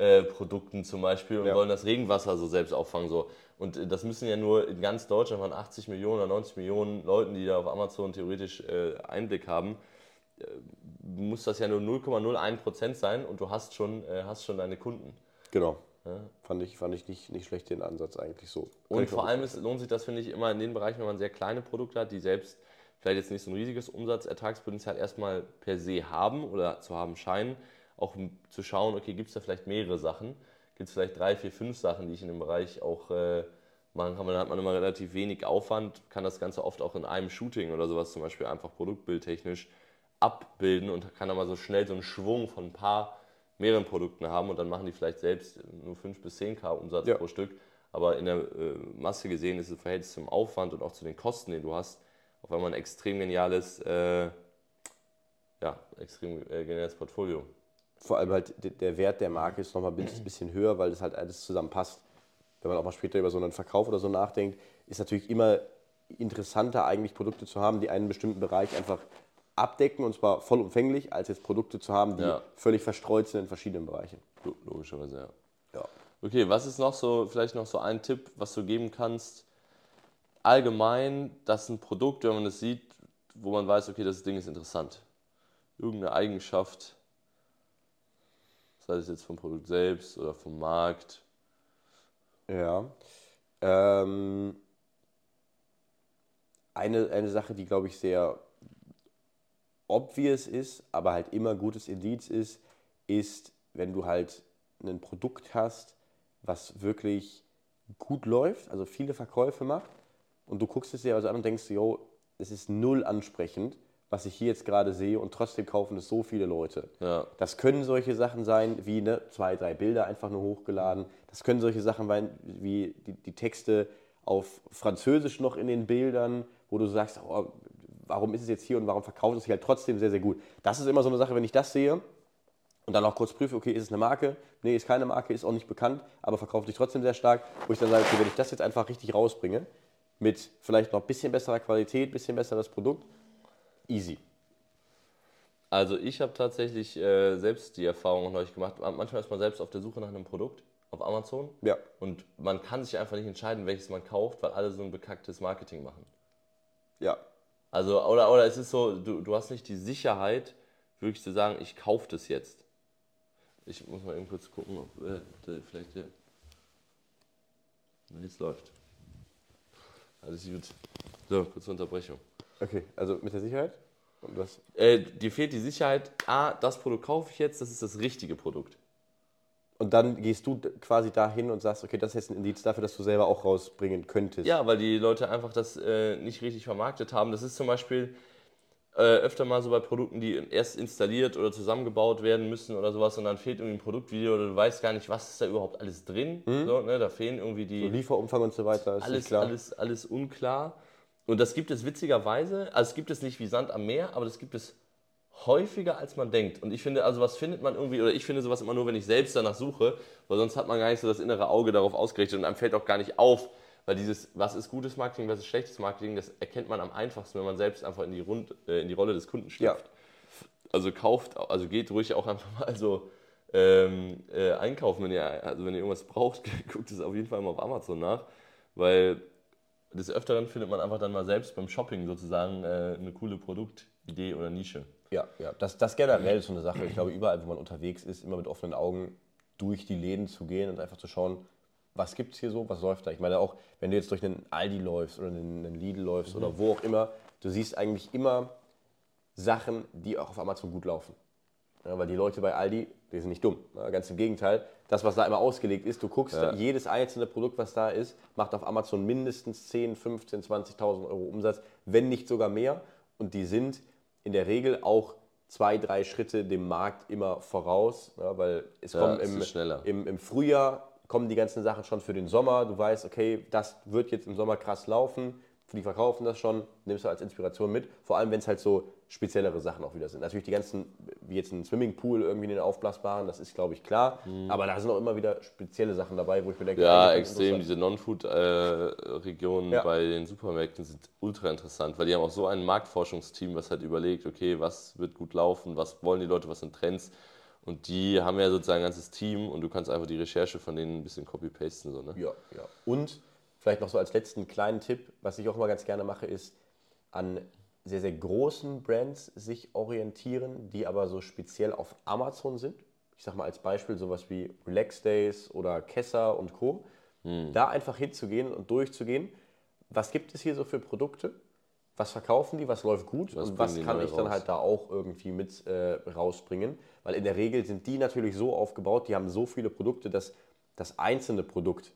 äh, 0.00 0.22
Produkten 0.22 0.82
zum 0.82 1.02
Beispiel 1.02 1.40
und 1.40 1.46
ja. 1.46 1.54
wollen 1.54 1.68
das 1.68 1.84
Regenwasser 1.84 2.38
so 2.38 2.46
selbst 2.46 2.72
auffangen. 2.72 3.10
So. 3.10 3.28
Und 3.58 3.76
äh, 3.76 3.86
das 3.86 4.02
müssen 4.02 4.26
ja 4.28 4.36
nur 4.38 4.66
in 4.66 4.80
ganz 4.80 5.06
Deutschland 5.06 5.42
von 5.42 5.52
80 5.52 5.88
Millionen 5.88 6.20
oder 6.20 6.26
90 6.26 6.56
Millionen 6.56 7.04
Leuten, 7.04 7.34
die 7.34 7.44
da 7.44 7.58
auf 7.58 7.66
Amazon 7.66 8.14
theoretisch 8.14 8.62
äh, 8.62 8.96
Einblick 9.02 9.46
haben, 9.46 9.76
äh, 10.38 10.44
muss 11.02 11.44
das 11.44 11.58
ja 11.58 11.68
nur 11.68 11.80
0,01 11.80 12.56
Prozent 12.56 12.96
sein 12.96 13.26
und 13.26 13.40
du 13.40 13.50
hast 13.50 13.74
schon, 13.74 14.02
äh, 14.04 14.22
hast 14.24 14.46
schon 14.46 14.56
deine 14.56 14.78
Kunden. 14.78 15.14
Genau. 15.50 15.76
Ja. 16.04 16.20
Fand 16.42 16.62
ich, 16.62 16.78
fand 16.78 16.94
ich 16.94 17.06
nicht, 17.08 17.30
nicht 17.30 17.46
schlecht 17.46 17.68
den 17.68 17.82
Ansatz 17.82 18.16
eigentlich 18.16 18.50
so. 18.50 18.70
und 18.88 19.08
vor 19.08 19.26
allem 19.26 19.42
ist, 19.42 19.56
lohnt 19.56 19.80
sich 19.80 19.88
das, 19.88 20.04
finde 20.04 20.22
ich, 20.22 20.28
immer 20.28 20.50
in 20.50 20.58
den 20.58 20.72
Bereichen, 20.72 20.98
wenn 20.98 21.06
man 21.06 21.18
sehr 21.18 21.28
kleine 21.28 21.60
Produkte 21.60 22.00
hat, 22.00 22.10
die 22.10 22.20
selbst 22.20 22.58
vielleicht 23.00 23.16
jetzt 23.16 23.30
nicht 23.30 23.42
so 23.42 23.50
ein 23.50 23.54
riesiges 23.54 23.88
Umsatzertragspotenzial 23.88 24.96
erstmal 24.96 25.42
per 25.60 25.78
se 25.78 26.08
haben 26.10 26.44
oder 26.44 26.80
zu 26.80 26.94
haben 26.94 27.16
scheinen, 27.16 27.56
auch 27.96 28.16
zu 28.48 28.62
schauen, 28.62 28.94
okay, 28.94 29.12
gibt 29.12 29.28
es 29.28 29.34
da 29.34 29.40
vielleicht 29.40 29.66
mehrere 29.66 29.98
Sachen? 29.98 30.36
Gibt 30.74 30.88
es 30.88 30.94
vielleicht 30.94 31.18
drei, 31.18 31.36
vier, 31.36 31.52
fünf 31.52 31.76
Sachen, 31.76 32.08
die 32.08 32.14
ich 32.14 32.22
in 32.22 32.28
dem 32.28 32.38
Bereich 32.38 32.80
auch 32.80 33.10
äh, 33.10 33.44
machen 33.92 34.16
kann? 34.16 34.26
Dann 34.26 34.38
hat 34.38 34.48
man 34.48 34.58
immer 34.58 34.72
relativ 34.72 35.12
wenig 35.12 35.44
Aufwand, 35.44 36.02
kann 36.08 36.24
das 36.24 36.40
Ganze 36.40 36.64
oft 36.64 36.80
auch 36.80 36.94
in 36.94 37.04
einem 37.04 37.28
Shooting 37.28 37.72
oder 37.72 37.88
sowas 37.88 38.12
zum 38.12 38.22
Beispiel 38.22 38.46
einfach 38.46 38.74
produktbildtechnisch 38.74 39.68
abbilden 40.18 40.88
und 40.88 41.14
kann 41.14 41.28
dann 41.28 41.36
mal 41.36 41.46
so 41.46 41.56
schnell 41.56 41.86
so 41.86 41.92
einen 41.92 42.02
Schwung 42.02 42.48
von 42.48 42.66
ein 42.66 42.72
paar 42.72 43.19
mehreren 43.60 43.84
Produkten 43.84 44.26
haben 44.28 44.50
und 44.50 44.58
dann 44.58 44.68
machen 44.68 44.86
die 44.86 44.92
vielleicht 44.92 45.20
selbst 45.20 45.60
nur 45.84 45.96
5 45.96 46.20
bis 46.20 46.40
10k 46.40 46.68
Umsatz 46.70 47.06
ja. 47.06 47.16
pro 47.16 47.26
Stück. 47.26 47.50
Aber 47.92 48.18
in 48.18 48.24
der 48.24 48.36
äh, 48.36 48.76
Masse 48.96 49.28
gesehen 49.28 49.58
ist 49.58 49.70
es 49.70 49.80
Verhältnis 49.80 50.12
zum 50.12 50.28
Aufwand 50.28 50.72
und 50.72 50.82
auch 50.82 50.92
zu 50.92 51.04
den 51.04 51.16
Kosten, 51.16 51.50
den 51.50 51.62
du 51.62 51.74
hast, 51.74 52.00
auf 52.42 52.52
einmal 52.52 52.70
ein 52.70 52.74
extrem 52.74 53.18
geniales, 53.18 53.80
äh, 53.80 54.30
ja, 55.62 55.78
extrem 55.98 56.42
äh, 56.50 56.64
geniales 56.64 56.94
Portfolio 56.94 57.44
vor 58.00 58.18
allem 58.18 58.32
halt 58.32 58.54
der 58.80 58.96
Wert 58.96 59.20
der 59.20 59.30
Marke 59.30 59.60
ist 59.60 59.74
nochmal 59.74 59.92
ein 59.92 60.08
bisschen 60.24 60.52
höher, 60.52 60.78
weil 60.78 60.90
das 60.90 61.02
halt 61.02 61.14
alles 61.14 61.44
zusammenpasst. 61.44 62.00
Wenn 62.62 62.70
man 62.70 62.78
auch 62.78 62.84
mal 62.84 62.92
später 62.92 63.18
über 63.18 63.30
so 63.30 63.38
einen 63.38 63.52
Verkauf 63.52 63.88
oder 63.88 63.98
so 63.98 64.08
nachdenkt, 64.08 64.58
ist 64.86 64.98
natürlich 64.98 65.30
immer 65.30 65.60
interessanter 66.18 66.84
eigentlich 66.86 67.14
Produkte 67.14 67.46
zu 67.46 67.60
haben, 67.60 67.80
die 67.80 67.88
einen 67.88 68.08
bestimmten 68.08 68.40
Bereich 68.40 68.76
einfach 68.76 68.98
abdecken 69.60 70.04
und 70.04 70.14
zwar 70.14 70.40
vollumfänglich, 70.40 71.12
als 71.12 71.28
jetzt 71.28 71.42
Produkte 71.42 71.78
zu 71.78 71.92
haben, 71.92 72.16
die 72.16 72.22
ja. 72.22 72.42
völlig 72.56 72.82
verstreut 72.82 73.28
sind 73.28 73.42
in 73.42 73.48
verschiedenen 73.48 73.86
Bereichen. 73.86 74.20
Logischerweise, 74.64 75.28
ja. 75.74 75.80
ja. 75.80 75.88
Okay, 76.22 76.48
was 76.48 76.66
ist 76.66 76.78
noch 76.78 76.94
so, 76.94 77.26
vielleicht 77.26 77.54
noch 77.54 77.66
so 77.66 77.78
ein 77.78 78.02
Tipp, 78.02 78.30
was 78.36 78.54
du 78.54 78.64
geben 78.64 78.90
kannst? 78.90 79.44
Allgemein, 80.42 81.36
dass 81.44 81.68
ein 81.68 81.78
Produkt, 81.78 82.24
wenn 82.24 82.34
man 82.34 82.46
es 82.46 82.60
sieht, 82.60 82.82
wo 83.34 83.52
man 83.52 83.68
weiß, 83.68 83.88
okay, 83.90 84.04
das 84.04 84.22
Ding 84.22 84.36
ist 84.36 84.48
interessant. 84.48 85.00
Irgendeine 85.78 86.12
Eigenschaft, 86.12 86.96
sei 88.86 88.94
es 88.94 89.08
jetzt 89.08 89.24
vom 89.24 89.36
Produkt 89.36 89.66
selbst 89.66 90.18
oder 90.18 90.34
vom 90.34 90.58
Markt? 90.58 91.22
Ja. 92.48 92.90
Ähm, 93.60 94.56
eine, 96.74 97.10
eine 97.10 97.28
Sache, 97.28 97.54
die, 97.54 97.66
glaube 97.66 97.88
ich, 97.88 97.98
sehr 97.98 98.38
obvious 99.90 100.46
ist, 100.46 100.82
aber 100.92 101.12
halt 101.12 101.32
immer 101.32 101.54
gutes 101.54 101.88
Indiz 101.88 102.28
ist, 102.28 102.60
ist, 103.06 103.52
wenn 103.74 103.92
du 103.92 104.04
halt 104.04 104.42
ein 104.82 105.00
Produkt 105.00 105.54
hast, 105.54 105.94
was 106.42 106.80
wirklich 106.80 107.44
gut 107.98 108.26
läuft, 108.26 108.70
also 108.70 108.84
viele 108.84 109.14
Verkäufe 109.14 109.64
macht, 109.64 109.90
und 110.46 110.60
du 110.60 110.66
guckst 110.66 110.94
es 110.94 111.02
dir 111.02 111.14
also 111.14 111.28
an 111.28 111.36
und 111.36 111.44
denkst, 111.44 111.70
yo, 111.70 112.00
es 112.38 112.50
ist 112.50 112.68
null 112.68 113.04
ansprechend, 113.04 113.76
was 114.08 114.26
ich 114.26 114.34
hier 114.34 114.48
jetzt 114.48 114.64
gerade 114.64 114.92
sehe 114.92 115.20
und 115.20 115.32
trotzdem 115.32 115.64
kaufen 115.64 115.96
es 115.96 116.08
so 116.08 116.24
viele 116.24 116.46
Leute. 116.46 116.88
Ja. 116.98 117.28
Das 117.38 117.56
können 117.56 117.84
solche 117.84 118.16
Sachen 118.16 118.44
sein, 118.44 118.84
wie 118.84 119.00
ne, 119.00 119.22
zwei, 119.30 119.54
drei 119.54 119.74
Bilder 119.74 120.06
einfach 120.06 120.30
nur 120.30 120.42
hochgeladen. 120.42 121.04
Das 121.28 121.44
können 121.44 121.60
solche 121.60 121.80
Sachen 121.80 122.08
sein, 122.08 122.30
wie 122.42 122.94
die, 123.06 123.12
die 123.12 123.34
Texte 123.34 123.86
auf 124.24 124.60
Französisch 124.72 125.38
noch 125.38 125.56
in 125.56 125.68
den 125.68 125.86
Bildern, 125.86 126.44
wo 126.68 126.78
du 126.78 126.86
sagst, 126.86 127.20
oh, 127.22 127.52
warum 128.10 128.34
ist 128.34 128.42
es 128.42 128.48
jetzt 128.48 128.64
hier 128.64 128.76
und 128.76 128.86
warum 128.86 129.02
verkauft 129.02 129.36
es 129.36 129.44
sich 129.44 129.50
halt 129.50 129.62
trotzdem 129.62 129.98
sehr, 129.98 130.10
sehr 130.10 130.20
gut. 130.20 130.40
Das 130.62 130.78
ist 130.78 130.86
immer 130.86 131.02
so 131.02 131.08
eine 131.08 131.18
Sache, 131.18 131.34
wenn 131.34 131.44
ich 131.44 131.52
das 131.52 131.72
sehe 131.72 132.00
und 132.86 132.92
dann 132.92 133.04
auch 133.04 133.14
kurz 133.14 133.32
prüfe, 133.32 133.56
okay, 133.56 133.72
ist 133.72 133.84
es 133.84 133.88
eine 133.88 133.98
Marke? 133.98 134.36
Nee, 134.62 134.76
ist 134.76 134.86
keine 134.86 135.06
Marke, 135.06 135.32
ist 135.32 135.44
auch 135.44 135.52
nicht 135.52 135.66
bekannt, 135.66 136.02
aber 136.20 136.36
verkauft 136.36 136.66
sich 136.66 136.76
trotzdem 136.76 137.02
sehr 137.02 137.14
stark, 137.14 137.42
wo 137.66 137.72
ich 137.72 137.78
dann 137.78 137.90
sage, 137.90 138.04
okay, 138.06 138.18
wenn 138.20 138.26
ich 138.26 138.34
das 138.34 138.50
jetzt 138.50 138.60
einfach 138.60 138.88
richtig 138.88 139.14
rausbringe, 139.14 139.66
mit 140.18 140.50
vielleicht 140.60 140.92
noch 140.92 141.00
ein 141.00 141.06
bisschen 141.06 141.32
besserer 141.32 141.60
Qualität, 141.60 142.10
ein 142.10 142.12
bisschen 142.12 142.36
besseres 142.36 142.68
Produkt, 142.68 143.06
easy. 143.88 144.18
Also 145.70 145.96
ich 145.96 146.20
habe 146.20 146.34
tatsächlich 146.34 146.96
äh, 146.96 147.36
selbst 147.36 147.76
die 147.76 147.86
Erfahrung 147.86 148.32
nicht 148.32 148.54
gemacht. 148.54 148.74
Manchmal 148.80 149.22
ist 149.22 149.30
man 149.30 149.38
selbst 149.38 149.60
auf 149.60 149.70
der 149.70 149.80
Suche 149.80 150.00
nach 150.00 150.08
einem 150.08 150.24
Produkt 150.24 150.62
auf 150.90 151.00
Amazon. 151.02 151.48
Ja. 151.62 151.76
Und 152.00 152.24
man 152.38 152.60
kann 152.62 152.84
sich 152.84 152.98
einfach 152.98 153.16
nicht 153.16 153.26
entscheiden, 153.26 153.66
welches 153.66 153.88
man 153.88 154.04
kauft, 154.04 154.42
weil 154.42 154.50
alle 154.50 154.70
so 154.70 154.82
ein 154.82 154.90
bekacktes 154.90 155.40
Marketing 155.40 155.84
machen. 155.84 156.04
Ja. 156.98 157.16
Also, 157.70 158.04
oder, 158.04 158.30
oder 158.30 158.44
es 158.44 158.56
ist 158.56 158.70
so, 158.70 158.96
du, 158.96 159.20
du 159.20 159.34
hast 159.34 159.50
nicht 159.50 159.68
die 159.68 159.76
Sicherheit, 159.76 160.54
wirklich 160.98 161.22
zu 161.22 161.32
sagen, 161.32 161.60
ich 161.60 161.76
kaufe 161.76 162.08
das 162.08 162.28
jetzt. 162.28 162.64
Ich 163.66 163.86
muss 163.86 164.02
mal 164.02 164.16
eben 164.16 164.28
kurz 164.28 164.50
gucken, 164.50 164.78
ob 164.78 165.02
äh, 165.02 165.60
vielleicht 165.70 165.94
der. 165.94 166.04
Na, 168.10 168.20
jetzt 168.22 168.38
läuft. 168.40 168.72
Alles 170.22 170.44
gut. 170.44 170.68
So, 171.28 171.44
kurze 171.44 171.70
Unterbrechung. 171.70 172.18
Okay, 172.58 172.84
also 172.96 173.18
mit 173.22 173.32
der 173.32 173.40
Sicherheit? 173.40 173.72
Und 174.22 174.36
was? 174.36 174.60
Äh, 174.74 174.98
dir 174.98 175.30
fehlt 175.30 175.52
die 175.52 175.60
Sicherheit, 175.60 176.10
ah, 176.26 176.52
das 176.52 176.78
Produkt 176.78 177.04
kaufe 177.04 177.30
ich 177.32 177.38
jetzt, 177.38 177.60
das 177.60 177.70
ist 177.70 177.82
das 177.82 177.98
richtige 177.98 178.34
Produkt. 178.34 178.76
Und 179.80 179.94
dann 179.94 180.20
gehst 180.20 180.46
du 180.46 180.60
quasi 180.82 181.10
dahin 181.10 181.50
und 181.50 181.62
sagst, 181.62 181.82
okay, 181.84 181.96
das 181.96 182.10
ist 182.10 182.14
jetzt 182.14 182.30
ein 182.30 182.36
Indiz 182.36 182.60
dafür, 182.60 182.82
dass 182.82 182.94
du 182.98 183.02
selber 183.02 183.26
auch 183.26 183.46
rausbringen 183.46 184.06
könntest. 184.06 184.46
Ja, 184.46 184.66
weil 184.66 184.76
die 184.76 184.98
Leute 184.98 185.30
einfach 185.30 185.54
das 185.54 185.78
äh, 185.78 186.16
nicht 186.16 186.42
richtig 186.42 186.64
vermarktet 186.64 187.14
haben. 187.14 187.32
Das 187.32 187.42
ist 187.42 187.56
zum 187.56 187.66
Beispiel 187.66 188.14
äh, 188.94 189.00
öfter 189.00 189.46
mal 189.46 189.62
so 189.62 189.70
bei 189.70 189.80
Produkten, 189.80 190.20
die 190.20 190.34
erst 190.50 190.76
installiert 190.76 191.38
oder 191.38 191.50
zusammengebaut 191.50 192.22
werden 192.22 192.50
müssen 192.50 192.76
oder 192.76 192.92
sowas 192.92 193.16
und 193.16 193.24
dann 193.24 193.38
fehlt 193.38 193.60
irgendwie 193.60 193.78
ein 193.78 193.82
Produktvideo 193.82 194.34
oder 194.34 194.48
du 194.48 194.56
weißt 194.56 194.82
gar 194.82 194.92
nicht, 194.92 195.08
was 195.08 195.30
ist 195.30 195.40
da 195.40 195.46
überhaupt 195.46 195.80
alles 195.80 196.04
drin. 196.04 196.42
So, 196.44 196.82
ne? 196.82 196.98
Da 196.98 197.08
fehlen 197.08 197.38
irgendwie 197.38 197.64
die. 197.64 197.80
So 197.80 197.88
Lieferumfang 197.88 198.42
und 198.42 198.52
so 198.52 198.66
weiter, 198.66 198.98
ist 198.98 199.04
alles, 199.04 199.24
klar. 199.24 199.46
alles, 199.46 199.72
alles 199.72 200.04
unklar. 200.04 200.76
Und 201.24 201.40
das 201.40 201.54
gibt 201.54 201.70
es 201.70 201.86
witzigerweise, 201.86 202.68
also 202.74 202.90
es 202.90 202.94
gibt 202.94 203.10
es 203.10 203.22
nicht 203.22 203.40
wie 203.40 203.46
Sand 203.46 203.70
am 203.70 203.86
Meer, 203.86 204.14
aber 204.14 204.26
das 204.26 204.38
gibt 204.38 204.54
es 204.54 204.74
häufiger 205.46 205.98
als 205.98 206.16
man 206.16 206.30
denkt. 206.30 206.62
Und 206.62 206.72
ich 206.72 206.82
finde, 206.82 207.04
also 207.04 207.20
was 207.20 207.36
findet 207.36 207.62
man 207.62 207.74
irgendwie, 207.74 208.00
oder 208.00 208.12
ich 208.12 208.24
finde 208.24 208.42
sowas 208.42 208.60
immer 208.60 208.74
nur, 208.74 208.86
wenn 208.86 208.94
ich 208.94 209.06
selbst 209.06 209.36
danach 209.36 209.54
suche, 209.54 209.96
weil 210.28 210.38
sonst 210.38 210.56
hat 210.56 210.68
man 210.68 210.78
gar 210.78 210.90
nicht 210.90 211.00
so 211.00 211.08
das 211.08 211.20
innere 211.20 211.48
Auge 211.48 211.72
darauf 211.72 211.94
ausgerichtet 211.94 212.38
und 212.38 212.44
einem 212.44 212.56
fällt 212.56 212.74
auch 212.74 212.84
gar 212.84 212.98
nicht 212.98 213.18
auf, 213.18 213.48
weil 213.86 213.96
dieses, 213.96 214.30
was 214.34 214.54
ist 214.54 214.68
gutes 214.68 214.96
Marketing, 214.96 215.28
was 215.28 215.40
ist 215.40 215.46
schlechtes 215.46 215.78
Marketing, 215.78 216.16
das 216.16 216.28
erkennt 216.40 216.68
man 216.68 216.80
am 216.80 216.92
einfachsten, 216.92 217.38
wenn 217.38 217.46
man 217.46 217.56
selbst 217.56 217.84
einfach 217.84 218.04
in 218.04 218.12
die, 218.12 218.20
Rund, 218.20 218.54
äh, 218.68 218.82
in 218.82 218.88
die 218.88 218.94
Rolle 218.94 219.14
des 219.14 219.26
Kunden 219.26 219.50
schlüpft. 219.50 219.90
Also 220.72 220.92
kauft, 220.92 221.36
also 221.36 221.66
geht 221.66 221.90
ruhig 221.90 222.14
auch 222.14 222.26
einfach 222.26 222.60
mal 222.60 222.76
so 222.76 223.10
ähm, 223.52 224.22
äh, 224.32 224.52
einkaufen, 224.52 225.02
wenn 225.04 225.10
ihr, 225.10 225.24
also 225.44 225.64
wenn 225.64 225.74
ihr 225.74 225.80
irgendwas 225.80 226.04
braucht, 226.04 226.42
guckt 226.72 226.90
es 226.90 227.00
auf 227.00 227.14
jeden 227.14 227.26
Fall 227.26 227.40
mal 227.40 227.50
auf 227.50 227.62
Amazon 227.62 227.98
nach, 227.98 228.24
weil 228.74 229.22
des 229.92 230.10
Öfteren 230.10 230.46
findet 230.46 230.70
man 230.70 230.80
einfach 230.80 230.98
dann 230.98 231.12
mal 231.12 231.24
selbst 231.24 231.56
beim 231.56 231.68
Shopping 231.68 232.06
sozusagen 232.06 232.62
äh, 232.62 232.96
eine 232.98 233.12
coole 233.12 233.38
Produktidee 233.38 234.34
oder 234.34 234.50
Nische. 234.50 234.84
Ja, 235.12 235.26
ja. 235.38 235.52
Das, 235.58 235.76
das 235.76 235.96
generell 235.96 236.38
ist 236.38 236.46
so 236.46 236.52
eine 236.52 236.62
Sache. 236.62 236.84
Ich 236.84 236.92
glaube, 236.94 237.10
überall, 237.10 237.42
wo 237.42 237.48
man 237.48 237.58
unterwegs 237.58 238.04
ist, 238.04 238.22
immer 238.24 238.36
mit 238.36 238.46
offenen 238.46 238.74
Augen 238.74 239.16
durch 239.58 239.84
die 239.84 239.96
Läden 239.96 240.28
zu 240.28 240.46
gehen 240.46 240.70
und 240.70 240.78
einfach 240.78 240.96
zu 240.96 241.08
schauen, 241.08 241.46
was 241.94 242.14
gibt 242.14 242.34
es 242.34 242.40
hier 242.40 242.50
so, 242.52 242.68
was 242.68 242.80
läuft 242.80 243.06
da. 243.06 243.10
Ich 243.10 243.18
meine 243.18 243.38
auch, 243.40 243.56
wenn 243.80 243.90
du 243.90 243.96
jetzt 243.96 244.10
durch 244.10 244.24
einen 244.24 244.46
Aldi 244.50 244.78
läufst 244.78 245.18
oder 245.18 245.28
einen, 245.28 245.66
einen 245.66 245.74
Lidl 245.74 246.02
läufst 246.02 246.36
oder 246.36 246.56
wo 246.56 246.72
auch 246.72 246.82
immer, 246.82 247.10
du 247.40 247.50
siehst 247.50 247.76
eigentlich 247.76 248.14
immer 248.14 248.50
Sachen, 249.34 249.84
die 249.92 250.16
auch 250.16 250.30
auf 250.30 250.38
Amazon 250.38 250.70
gut 250.70 250.84
laufen. 250.84 251.14
Ja, 251.84 251.98
weil 251.98 252.06
die 252.06 252.14
Leute 252.14 252.40
bei 252.40 252.54
Aldi, 252.54 252.86
die 253.10 253.20
sind 253.20 253.30
nicht 253.30 253.42
dumm. 253.42 253.56
Ja, 253.74 253.90
ganz 253.90 254.08
im 254.10 254.16
Gegenteil. 254.16 254.64
Das, 254.88 255.02
was 255.02 255.14
da 255.16 255.24
immer 255.26 255.38
ausgelegt 255.38 255.86
ist, 255.86 256.02
du 256.02 256.08
guckst, 256.08 256.36
Ja. 256.36 256.52
jedes 256.54 256.86
einzelne 256.86 257.26
Produkt, 257.26 257.58
was 257.58 257.74
da 257.74 257.90
ist, 257.90 258.16
macht 258.36 258.54
auf 258.54 258.64
Amazon 258.66 259.04
mindestens 259.04 259.68
10, 259.68 259.96
15, 259.96 260.42
20.000 260.42 260.80
Euro 261.06 261.24
Umsatz, 261.24 261.60
wenn 261.86 262.08
nicht 262.08 262.28
sogar 262.28 262.48
mehr. 262.48 262.82
Und 263.18 263.34
die 263.34 263.44
sind 263.44 263.80
in 264.24 264.32
der 264.32 264.46
Regel 264.46 264.78
auch 264.82 265.14
zwei, 265.48 265.78
drei 265.78 266.04
Schritte 266.04 266.44
dem 266.44 266.68
Markt 266.68 267.10
immer 267.10 267.40
voraus, 267.40 268.12
ja, 268.16 268.36
weil 268.38 268.64
es 268.80 268.92
Ja, 268.92 269.00
kommen 269.00 269.20
im, 269.20 269.42
im, 269.84 270.06
im 270.06 270.18
Frühjahr 270.18 270.88
kommen 271.08 271.28
die 271.28 271.34
ganzen 271.34 271.64
Sachen 271.64 271.82
schon 271.82 272.00
für 272.00 272.12
den 272.12 272.28
Sommer. 272.28 272.64
Du 272.66 272.78
weißt, 272.78 273.04
okay, 273.04 273.46
das 273.50 273.76
wird 273.84 274.12
jetzt 274.12 274.26
im 274.28 274.36
Sommer 274.36 274.56
krass 274.56 274.86
laufen. 274.86 275.42
Die 275.72 275.82
verkaufen 275.82 276.24
das 276.24 276.38
schon, 276.38 276.64
nimmst 276.84 277.04
du 277.04 277.08
als 277.08 277.20
Inspiration 277.20 277.70
mit. 277.70 277.88
Vor 278.02 278.16
allem, 278.18 278.30
wenn 278.30 278.40
es 278.40 278.48
halt 278.48 278.58
so 278.58 278.92
speziellere 279.08 279.60
Sachen 279.60 279.84
auch 279.84 279.94
wieder 279.94 280.08
sind. 280.08 280.20
Natürlich 280.20 280.44
die 280.44 280.50
ganzen, 280.52 280.86
wie 281.22 281.34
jetzt 281.36 281.52
ein 281.52 281.64
Swimmingpool, 281.64 282.22
irgendwie 282.22 282.46
den 282.46 282.58
aufblasbaren, 282.58 283.26
das 283.26 283.40
ist, 283.40 283.54
glaube 283.54 283.74
ich, 283.74 283.82
klar. 283.82 284.18
Aber 284.48 284.66
da 284.66 284.78
sind 284.78 284.90
auch 284.90 284.98
immer 284.98 285.16
wieder 285.16 285.42
spezielle 285.42 285.94
Sachen 285.94 286.16
dabei, 286.16 286.44
wo 286.44 286.50
ich 286.50 286.58
mir 286.58 286.66
denke, 286.66 286.80
Mhm. 286.80 286.86
Ja, 286.86 287.12
extrem. 287.14 287.58
Diese 287.58 287.76
Non-Food-Regionen 287.76 289.72
Ja. 289.72 289.82
bei 289.82 290.00
den 290.00 290.26
Supermärkten 290.26 290.84
sind 290.84 291.10
ultra 291.20 291.50
interessant, 291.50 291.98
weil 291.98 292.06
die 292.06 292.14
haben 292.14 292.22
auch 292.22 292.30
so 292.30 292.46
ein 292.46 292.64
Marktforschungsteam, 292.64 293.54
was 293.54 293.70
halt 293.70 293.82
überlegt, 293.82 294.26
okay, 294.26 294.58
was 294.58 294.98
wird 294.98 295.14
gut 295.14 295.34
laufen, 295.34 295.76
was 295.76 296.02
wollen 296.02 296.20
die 296.20 296.26
Leute, 296.26 296.48
was 296.48 296.60
sind 296.60 296.74
Trends. 296.74 297.10
Und 297.64 297.88
die 297.88 298.20
haben 298.20 298.38
ja 298.40 298.48
sozusagen 298.48 298.78
ein 298.78 298.84
ganzes 298.84 299.10
Team 299.10 299.48
und 299.48 299.60
du 299.60 299.68
kannst 299.68 299.90
einfach 299.90 300.06
die 300.06 300.16
Recherche 300.16 300.58
von 300.58 300.76
denen 300.76 300.98
ein 300.98 301.02
bisschen 301.04 301.26
copy-pasten. 301.26 301.92
So, 301.92 302.02
ne? 302.02 302.14
Ja, 302.16 302.30
ja. 302.56 302.62
Und 302.86 303.20
vielleicht 303.60 303.80
noch 303.80 303.88
so 303.88 303.98
als 303.98 304.12
letzten 304.12 304.48
kleinen 304.48 304.80
Tipp, 304.80 305.12
was 305.22 305.38
ich 305.38 305.48
auch 305.48 305.54
immer 305.54 305.68
ganz 305.68 305.84
gerne 305.84 306.02
mache, 306.02 306.26
ist 306.26 306.56
an 307.12 307.40
sehr, 307.84 308.00
sehr 308.00 308.12
großen 308.12 308.82
Brands 308.82 309.26
sich 309.26 309.74
orientieren, 309.74 310.70
die 310.70 310.86
aber 310.86 311.06
so 311.08 311.20
speziell 311.20 311.72
auf 311.72 311.94
Amazon 312.04 312.58
sind. 312.58 312.84
Ich 313.16 313.24
sag 313.24 313.36
mal 313.36 313.44
als 313.44 313.58
Beispiel 313.58 313.96
sowas 313.96 314.30
wie 314.30 314.54
Relax 314.66 315.02
Days 315.02 315.50
oder 315.50 315.80
Kessa 315.82 316.30
und 316.30 316.52
Co. 316.52 316.84
Da 317.52 317.68
einfach 317.68 317.96
hinzugehen 317.98 318.52
und 318.52 318.70
durchzugehen, 318.70 319.28
was 319.90 320.10
gibt 320.10 320.34
es 320.34 320.40
hier 320.40 320.54
so 320.54 320.64
für 320.64 320.78
Produkte, 320.78 321.34
was 321.96 322.12
verkaufen 322.12 322.58
die, 322.58 322.66
was 322.66 322.82
läuft 322.82 323.04
gut 323.04 323.36
Was 323.36 323.50
und 323.50 323.58
was 323.58 323.78
kann 323.82 324.00
ich 324.00 324.10
dann 324.12 324.26
raus? 324.26 324.32
halt 324.32 324.48
da 324.48 324.56
auch 324.56 324.88
irgendwie 324.88 325.32
mit 325.32 325.66
äh, 325.66 326.00
rausbringen. 326.10 326.78
Weil 327.02 327.14
in 327.14 327.24
der 327.24 327.36
Regel 327.36 327.62
sind 327.66 327.86
die 327.86 327.98
natürlich 327.98 328.34
so 328.36 328.54
aufgebaut, 328.56 329.08
die 329.08 329.14
haben 329.14 329.28
so 329.28 329.44
viele 329.44 329.68
Produkte, 329.68 330.08
dass 330.08 330.34
das 330.76 330.98
einzelne 330.98 331.42
Produkt 331.42 331.92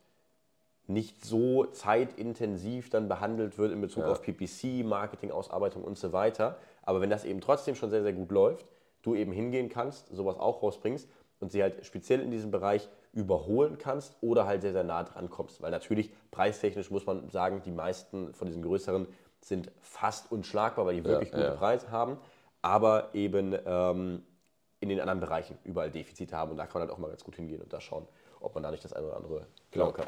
nicht 0.87 1.25
so 1.25 1.65
zeitintensiv 1.67 2.91
dann 2.91 3.09
behandelt 3.09 3.59
wird 3.59 3.73
in 3.73 3.81
Bezug 3.81 4.05
Ja. 4.05 4.11
auf 4.11 4.23
PPC, 4.23 4.85
Marketing, 4.85 5.31
Ausarbeitung 5.31 5.83
und 5.83 5.99
so 5.99 6.13
weiter. 6.13 6.57
Aber 6.83 7.01
wenn 7.01 7.11
das 7.11 7.25
eben 7.25 7.41
trotzdem 7.41 7.75
schon 7.75 7.91
sehr, 7.91 8.03
sehr 8.03 8.13
gut 8.13 8.31
läuft, 8.31 8.67
du 9.03 9.15
eben 9.15 9.33
hingehen 9.33 9.69
kannst, 9.69 10.15
sowas 10.15 10.39
auch 10.39 10.63
rausbringst 10.63 11.09
und 11.41 11.53
sie 11.53 11.63
halt 11.63 11.85
speziell 11.87 12.21
in 12.21 12.31
diesem 12.31 12.51
Bereich 12.51 12.89
überholen 13.13 13.79
kannst 13.79 14.17
oder 14.21 14.47
halt 14.47 14.63
sehr, 14.63 14.73
sehr 14.73 14.85
nah 14.85 15.05
dran 15.05 15.31
kommst. 15.31 15.63
Weil 15.63 15.71
natürlich 15.71 16.11
preistechnisch 16.31 16.91
muss 16.91 17.07
man 17.07 17.31
sagen, 17.31 17.63
die 17.65 17.71
meisten 17.71 18.35
von 18.35 18.49
diesen 18.49 18.63
größeren 18.63 19.07
sind 19.41 19.71
fast 19.81 20.33
unschlagbar, 20.33 20.87
weil 20.87 20.97
die 20.97 21.05
wirklich 21.05 21.31
gute 21.31 21.45
ja. 21.45 21.51
Preise 21.53 21.91
haben, 21.91 22.19
aber 22.63 23.11
eben 23.15 23.55
ähm, 23.67 24.23
in 24.81 24.89
den 24.89 25.01
anderen 25.01 25.21
Bereichen 25.21 25.59
überall 25.65 25.91
Defizite 25.91 26.37
haben 26.37 26.51
und 26.51 26.57
da 26.57 26.67
kann 26.67 26.81
man 26.81 26.89
halt 26.89 26.91
auch 26.91 26.99
mal 26.99 27.09
ganz 27.09 27.25
gut 27.25 27.37
hingehen 27.37 27.61
und 27.61 27.73
da 27.73 27.81
schauen, 27.81 28.07
ob 28.41 28.55
man 28.55 28.63
da 28.63 28.71
nicht 28.71 28.85
das 28.85 28.93
eine 28.93 29.07
oder 29.07 29.17
andere 29.17 29.47
klauen 29.71 29.93
kann. 29.93 30.07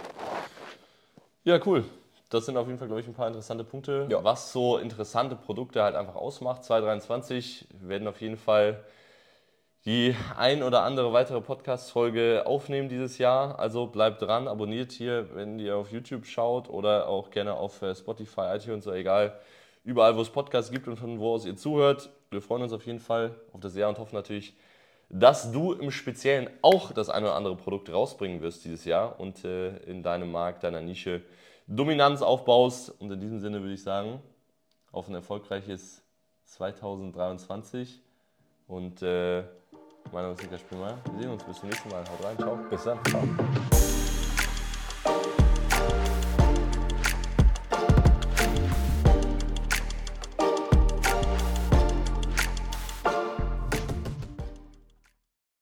Ja, 1.47 1.61
cool. 1.65 1.85
Das 2.29 2.45
sind 2.45 2.57
auf 2.57 2.67
jeden 2.67 2.77
Fall, 2.77 2.89
glaube 2.89 3.01
ich, 3.01 3.07
ein 3.07 3.15
paar 3.15 3.29
interessante 3.29 3.63
Punkte. 3.63 4.09
Ja. 4.11 4.25
Was 4.25 4.53
so 4.53 4.79
interessante 4.79 5.37
Produkte 5.37 5.81
halt 5.81 5.95
einfach 5.95 6.17
ausmacht. 6.17 6.65
2023 6.65 7.69
wir 7.83 7.89
werden 7.89 8.09
auf 8.09 8.21
jeden 8.21 8.37
Fall 8.37 8.83
die 9.85 10.17
ein 10.37 10.65
oder 10.65 10.83
andere 10.83 11.13
weitere 11.13 11.41
Podcast-Folge 11.41 12.43
aufnehmen 12.47 12.89
dieses 12.89 13.19
Jahr. 13.19 13.61
Also 13.61 13.87
bleibt 13.87 14.23
dran, 14.23 14.49
abonniert 14.49 14.91
hier, 14.91 15.37
wenn 15.37 15.61
ihr 15.61 15.77
auf 15.77 15.93
YouTube 15.93 16.27
schaut 16.27 16.69
oder 16.69 17.07
auch 17.07 17.31
gerne 17.31 17.55
auf 17.55 17.81
äh, 17.81 17.95
Spotify, 17.95 18.57
iTunes 18.57 18.85
oder 18.89 18.97
egal. 18.97 19.39
Überall, 19.85 20.17
wo 20.17 20.23
es 20.23 20.31
Podcasts 20.31 20.73
gibt 20.73 20.89
und 20.89 20.97
von 20.97 21.21
wo 21.21 21.35
aus 21.35 21.47
ihr 21.47 21.57
zuhört. 21.57 22.11
Wir 22.33 22.43
freuen 22.43 22.63
uns 22.65 22.73
auf 22.73 22.85
jeden 22.87 22.99
Fall 22.99 23.37
auf 23.53 23.61
das 23.61 23.77
Jahr 23.77 23.89
und 23.89 24.01
hoffen 24.01 24.17
natürlich, 24.17 24.53
dass 25.09 25.53
du 25.53 25.73
im 25.73 25.91
Speziellen 25.91 26.51
auch 26.63 26.93
das 26.93 27.11
ein 27.11 27.23
oder 27.23 27.35
andere 27.35 27.57
Produkt 27.57 27.93
rausbringen 27.93 28.41
wirst 28.41 28.65
dieses 28.65 28.85
Jahr 28.85 29.21
und 29.21 29.45
äh, 29.45 29.77
in 29.79 30.03
deinem 30.03 30.33
Markt, 30.33 30.65
deiner 30.65 30.81
Nische 30.81 31.23
Dominanz 31.67 32.23
aufbaust. 32.23 32.91
Und 33.01 33.11
in 33.13 33.21
diesem 33.21 33.41
Sinne 33.41 33.61
würde 33.61 33.75
ich 33.75 33.83
sagen, 33.83 34.21
auf 34.93 35.09
ein 35.09 35.15
erfolgreiches 35.15 36.03
2023 36.45 38.01
und 38.69 39.03
äh, 39.03 39.43
mein 40.13 40.23
Name 40.23 40.35
ist 40.35 40.43
Lukas 40.43 40.61
Spiemer. 40.61 40.99
Wir 41.13 41.23
sehen 41.23 41.31
uns 41.33 41.45
bis 41.45 41.59
zum 41.59 41.69
nächsten 41.69 41.89
Mal. 41.89 42.01
Haut 42.01 42.25
rein, 42.25 42.37
ciao. 42.39 42.59
Bis 42.71 42.85
dann. 42.85 42.99
Ciao. 43.05 43.76